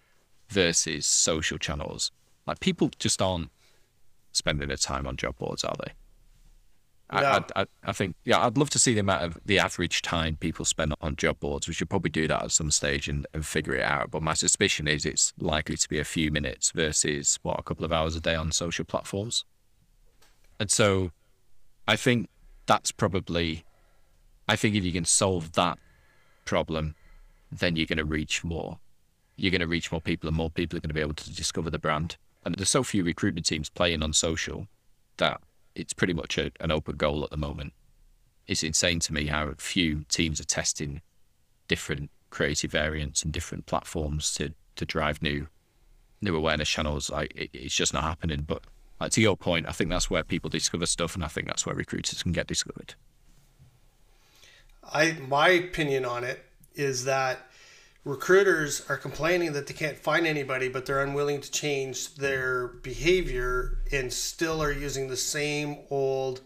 versus 0.49 1.05
social 1.05 1.57
channels. 1.57 2.11
Like 2.47 2.59
people 2.59 2.89
just 2.99 3.21
aren't 3.21 3.49
spending 4.31 4.67
their 4.67 4.77
time 4.77 5.07
on 5.07 5.15
job 5.15 5.37
boards, 5.37 5.63
are 5.63 5.75
they? 5.85 5.93
I, 7.09 7.21
No. 7.21 7.27
I, 7.55 7.61
I, 7.61 7.65
I 7.85 7.91
think, 7.91 8.15
yeah, 8.25 8.43
I'd 8.43 8.57
love 8.57 8.69
to 8.71 8.79
see 8.79 8.93
the 8.93 8.99
amount 8.99 9.23
of 9.23 9.37
the 9.45 9.59
average 9.59 10.01
time 10.01 10.37
people 10.37 10.65
spend 10.65 10.93
on 11.01 11.15
job 11.15 11.39
boards. 11.39 11.67
We 11.67 11.73
should 11.73 11.89
probably 11.89 12.09
do 12.09 12.27
that 12.27 12.43
at 12.43 12.51
some 12.51 12.71
stage 12.71 13.07
and, 13.07 13.27
and 13.33 13.45
figure 13.45 13.75
it 13.75 13.83
out. 13.83 14.11
But 14.11 14.23
my 14.23 14.33
suspicion 14.33 14.87
is 14.87 15.05
it's 15.05 15.33
likely 15.39 15.77
to 15.77 15.89
be 15.89 15.99
a 15.99 16.03
few 16.03 16.31
minutes 16.31 16.71
versus 16.71 17.39
what 17.43 17.59
a 17.59 17.63
couple 17.63 17.85
of 17.85 17.93
hours 17.93 18.15
a 18.15 18.19
day 18.21 18.35
on 18.35 18.51
social 18.51 18.85
platforms. 18.85 19.45
And 20.59 20.71
so 20.71 21.11
I 21.87 21.95
think 21.95 22.29
that's 22.65 22.91
probably, 22.91 23.65
I 24.47 24.55
think 24.55 24.75
if 24.75 24.83
you 24.83 24.91
can 24.91 25.05
solve 25.05 25.51
that 25.53 25.77
problem, 26.45 26.95
then 27.51 27.75
you're 27.75 27.85
going 27.85 27.97
to 27.97 28.05
reach 28.05 28.43
more. 28.43 28.79
You're 29.35 29.51
going 29.51 29.61
to 29.61 29.67
reach 29.67 29.91
more 29.91 30.01
people, 30.01 30.27
and 30.27 30.37
more 30.37 30.49
people 30.49 30.77
are 30.77 30.79
going 30.79 30.89
to 30.89 30.95
be 30.95 31.01
able 31.01 31.13
to 31.13 31.35
discover 31.35 31.69
the 31.69 31.77
brand. 31.77 32.17
And 32.43 32.55
there's 32.55 32.69
so 32.69 32.83
few 32.83 33.03
recruitment 33.03 33.45
teams 33.45 33.69
playing 33.69 34.01
on 34.01 34.13
social 34.13 34.67
that 35.17 35.41
it's 35.75 35.93
pretty 35.93 36.13
much 36.13 36.37
a, 36.37 36.51
an 36.59 36.71
open 36.71 36.95
goal 36.97 37.23
at 37.23 37.29
the 37.29 37.37
moment. 37.37 37.73
It's 38.47 38.63
insane 38.63 38.99
to 39.01 39.13
me 39.13 39.27
how 39.27 39.53
few 39.57 40.05
teams 40.09 40.39
are 40.39 40.45
testing 40.45 41.01
different 41.67 42.09
creative 42.29 42.71
variants 42.71 43.23
and 43.23 43.31
different 43.31 43.65
platforms 43.65 44.33
to, 44.35 44.53
to 44.75 44.85
drive 44.85 45.21
new 45.21 45.47
new 46.21 46.35
awareness 46.35 46.69
channels. 46.69 47.09
Like 47.09 47.33
it, 47.35 47.49
it's 47.53 47.75
just 47.75 47.93
not 47.93 48.03
happening. 48.03 48.41
But 48.47 48.63
like, 48.99 49.11
to 49.11 49.21
your 49.21 49.35
point, 49.35 49.67
I 49.67 49.71
think 49.71 49.89
that's 49.89 50.09
where 50.09 50.23
people 50.23 50.49
discover 50.49 50.85
stuff, 50.85 51.15
and 51.15 51.23
I 51.23 51.27
think 51.27 51.47
that's 51.47 51.65
where 51.65 51.75
recruiters 51.75 52.23
can 52.23 52.31
get 52.31 52.47
discovered. 52.47 52.95
I 54.83 55.13
my 55.27 55.49
opinion 55.49 56.05
on 56.05 56.23
it 56.23 56.43
is 56.75 57.05
that 57.05 57.49
recruiters 58.05 58.83
are 58.87 58.97
complaining 58.97 59.53
that 59.53 59.67
they 59.67 59.73
can't 59.73 59.97
find 59.97 60.25
anybody, 60.27 60.69
but 60.69 60.85
they're 60.85 61.03
unwilling 61.03 61.41
to 61.41 61.51
change 61.51 62.15
their 62.15 62.67
behavior 62.67 63.79
and 63.91 64.13
still 64.13 64.61
are 64.61 64.71
using 64.71 65.09
the 65.09 65.17
same 65.17 65.79
old 65.89 66.41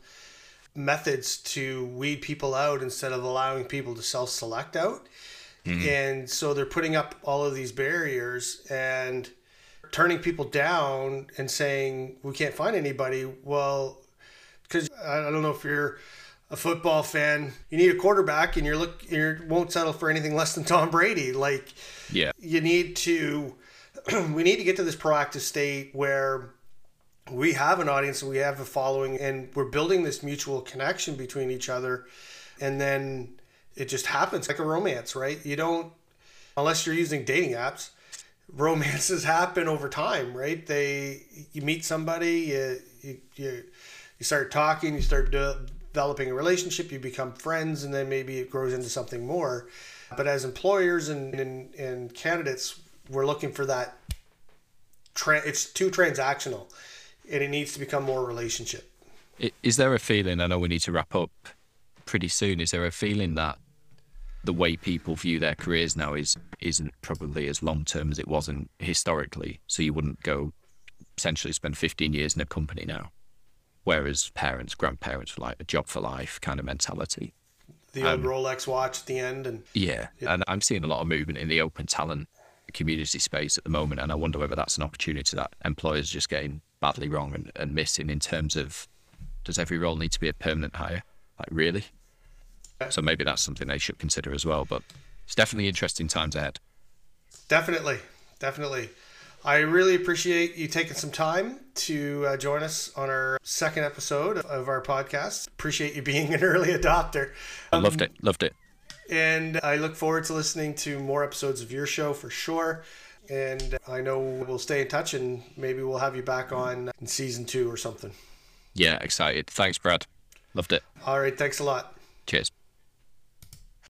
methods 0.74 1.38
to 1.38 1.86
weed 1.88 2.22
people 2.22 2.56
out 2.56 2.82
instead 2.82 3.12
of 3.12 3.24
allowing 3.24 3.66
people 3.66 3.94
to 3.94 4.02
self-select 4.02 4.78
out. 4.78 5.08
Mm-hmm. 5.66 5.90
And 5.90 6.30
so 6.30 6.54
they're 6.54 6.66
putting 6.66 6.96
up 6.96 7.16
all 7.24 7.44
of 7.44 7.54
these 7.54 7.74
barriers 7.74 8.66
and 8.70 9.30
turning 9.92 10.20
people 10.20 10.46
down 10.46 11.28
and 11.38 11.52
saying 11.52 12.16
we 12.24 12.34
can't 12.34 12.54
find 12.54 12.76
anybody. 12.76 13.30
Well, 13.44 13.98
because 14.64 14.90
I 15.04 15.18
I 15.18 15.32
don't 15.32 15.42
know 15.42 15.52
if 15.52 15.64
you're 15.64 15.98
a 16.52 16.56
football 16.56 17.04
fan, 17.04 17.54
you 17.70 17.78
need 17.78 17.90
a 17.92 17.96
quarterback, 17.96 18.58
and 18.58 18.66
you're 18.66 18.76
look 18.76 19.10
you 19.10 19.40
won't 19.48 19.72
settle 19.72 19.94
for 19.94 20.10
anything 20.10 20.36
less 20.36 20.56
than 20.56 20.64
Tom 20.64 20.90
Brady. 20.90 21.32
Like 21.32 21.74
Yeah. 22.12 22.32
you 22.40 22.60
need 22.62 22.96
to, 22.98 23.56
we 24.34 24.44
need 24.44 24.56
to 24.58 24.64
get 24.64 24.76
to 24.78 24.84
this 24.84 24.96
proactive 24.96 25.42
state 25.42 25.92
where 25.94 26.50
we 27.32 27.54
have 27.54 27.80
an 27.80 27.88
audience 27.88 28.24
and 28.24 28.32
we 28.32 28.38
have 28.38 28.60
a 28.60 28.66
following, 28.66 29.20
and 29.20 29.50
we're 29.54 29.66
building 29.66 30.04
this 30.04 30.24
mutual 30.24 30.62
connection 30.62 31.16
between 31.16 31.52
each 31.52 31.70
other, 31.70 32.06
and 32.60 32.82
then 32.82 33.40
it 33.76 33.86
just 33.86 34.08
happens 34.08 34.48
like 34.48 34.58
a 34.60 34.64
romance, 34.66 35.16
right? 35.16 35.44
You 35.46 35.56
don't 35.56 35.94
unless 36.58 36.86
you're 36.86 36.96
using 36.96 37.24
dating 37.24 37.52
apps 37.52 37.92
romances 38.54 39.24
happen 39.38 39.68
over 39.68 39.88
time 39.88 40.34
right 40.36 40.66
they 40.66 41.22
you 41.54 41.62
meet 41.62 41.86
somebody 41.86 42.40
you 42.40 42.82
you, 43.02 43.18
you, 43.36 43.64
you 44.18 44.24
start 44.26 44.52
talking 44.52 44.96
you 44.96 45.02
start 45.02 45.32
de- 45.32 45.58
developing 45.94 46.30
a 46.30 46.34
relationship 46.34 46.92
you 46.92 47.00
become 47.00 47.34
friends 47.34 47.84
and 47.84 47.94
then 47.94 48.08
maybe 48.10 48.40
it 48.40 48.50
grows 48.50 48.74
into 48.74 48.90
something 48.90 49.26
more 49.26 49.68
but 50.16 50.28
as 50.28 50.46
employers 50.46 51.10
and 51.10 51.34
and, 51.34 51.74
and 51.76 52.14
candidates 52.14 52.80
we're 53.10 53.26
looking 53.26 53.52
for 53.52 53.66
that 53.66 53.98
tra- 55.16 55.42
it's 55.46 55.66
too 55.72 55.90
transactional 55.90 56.72
and 57.32 57.44
it 57.44 57.50
needs 57.50 57.74
to 57.74 57.80
become 57.80 58.04
more 58.04 58.24
relationship 58.26 58.90
Is 59.64 59.78
there 59.78 59.94
a 59.94 60.00
feeling? 60.00 60.42
I 60.42 60.48
know 60.48 60.60
we 60.60 60.68
need 60.68 60.82
to 60.82 60.92
wrap 60.92 61.16
up 61.16 61.32
pretty 62.06 62.28
soon. 62.28 62.60
Is 62.60 62.72
there 62.72 62.86
a 62.86 62.92
feeling 62.92 63.36
that 63.36 63.58
the 64.44 64.54
way 64.54 64.76
people 64.76 65.16
view 65.16 65.40
their 65.40 65.56
careers 65.56 65.96
now 65.96 66.14
is 66.14 66.36
isn't 66.60 66.94
probably 67.02 67.48
as 67.48 67.64
long 67.64 67.86
term 67.86 68.12
as 68.12 68.20
it 68.20 68.28
wasn't 68.28 68.70
historically? 68.80 69.60
So 69.68 69.82
you 69.82 69.94
wouldn't 69.94 70.22
go 70.24 70.52
essentially 71.18 71.54
spend 71.54 71.78
15 71.78 72.14
years 72.14 72.36
in 72.36 72.42
a 72.42 72.46
company 72.46 72.86
now, 72.86 73.12
whereas 73.84 74.30
parents, 74.32 74.76
grandparents, 74.76 75.38
were 75.38 75.46
like 75.46 75.58
a 75.60 75.64
job 75.64 75.88
for 75.88 76.00
life 76.00 76.40
kind 76.42 76.60
of 76.60 76.66
mentality. 76.66 77.34
the 77.94 78.04
old 78.04 78.20
um, 78.20 78.24
rolex 78.24 78.68
watch 78.68 79.00
at 79.02 79.06
the 79.06 79.20
end 79.20 79.48
and 79.48 79.64
Yeah, 79.74 80.08
and 80.28 80.44
I'm 80.48 80.62
seeing 80.62 80.84
a 80.84 80.88
lot 80.88 81.02
of 81.02 81.08
movement 81.08 81.38
in 81.38 81.48
the 81.48 81.62
open 81.62 81.86
talent 81.86 82.28
community 82.74 83.20
space 83.20 83.58
at 83.58 83.64
the 83.64 83.70
moment, 83.70 84.02
and 84.02 84.12
I 84.12 84.16
wonder 84.16 84.40
whether 84.40 84.56
that's 84.56 84.78
an 84.78 84.84
opportunity 84.84 85.36
that 85.36 85.54
employers 85.66 86.12
are 86.12 86.14
just 86.14 86.30
getting 86.30 86.62
badly 86.80 87.10
wrong 87.10 87.34
and, 87.34 87.52
and 87.56 87.74
missing 87.74 88.10
in 88.10 88.20
terms 88.20 88.56
of 88.56 88.88
does 89.44 89.58
every 89.58 89.78
role 89.78 89.96
need 89.96 90.12
to 90.12 90.20
be 90.20 90.30
a 90.30 90.34
permanent 90.34 90.76
hire? 90.76 91.04
Like 91.40 91.50
really? 91.52 91.86
So 92.90 93.02
maybe 93.02 93.24
that's 93.24 93.42
something 93.42 93.68
they 93.68 93.78
should 93.78 94.00
consider 94.00 94.34
as 94.34 94.46
well. 94.46 94.66
But 94.66 94.84
it's 95.26 95.36
definitely 95.36 95.68
interesting 95.68 96.08
times 96.08 96.36
ahead. 96.36 96.60
Definitely, 97.50 97.98
definitely. 98.40 98.90
I 99.44 99.58
really 99.58 99.96
appreciate 99.96 100.56
you 100.58 100.68
taking 100.68 100.96
some 100.96 101.12
time 101.12 101.62
to 101.76 102.26
uh, 102.28 102.38
join 102.38 102.62
us 102.62 102.92
on 102.98 103.10
our 103.10 103.38
second 103.42 103.86
episode 103.86 104.38
of 104.38 104.68
our 104.68 104.82
podcast. 104.82 105.48
Appreciate 105.48 105.96
you 105.96 106.02
being 106.02 106.34
an 106.34 106.44
early 106.44 106.70
adopter. 106.70 107.32
I 107.72 107.78
loved 107.78 108.02
it, 108.02 108.12
loved 108.22 108.44
it. 108.44 108.54
And 109.10 109.60
I 109.64 109.78
look 109.78 109.96
forward 109.96 110.26
to 110.26 110.34
listening 110.34 110.76
to 110.76 111.00
more 111.00 111.24
episodes 111.24 111.62
of 111.62 111.72
your 111.72 111.86
show 111.86 112.14
for 112.14 112.30
sure. 112.30 112.84
And 113.30 113.78
I 113.88 114.02
know 114.02 114.20
we'll 114.20 114.60
stay 114.60 114.82
in 114.82 114.88
touch 114.88 115.14
and 115.14 115.44
maybe 115.56 115.82
we'll 115.84 116.00
have 116.00 116.16
you 116.16 116.24
back 116.24 116.52
on 116.52 116.92
in 117.00 117.08
season 117.08 117.46
two 117.46 117.72
or 117.72 117.78
something. 117.78 118.12
Yeah, 118.74 118.98
excited. 119.02 119.48
Thanks, 119.48 119.78
Brad. 119.78 120.06
Loved 120.54 120.74
it. 120.74 120.84
All 121.06 121.20
right. 121.20 121.38
Thanks 121.38 121.60
a 121.60 121.64
lot. 121.64 121.96
Cheers. 122.26 122.52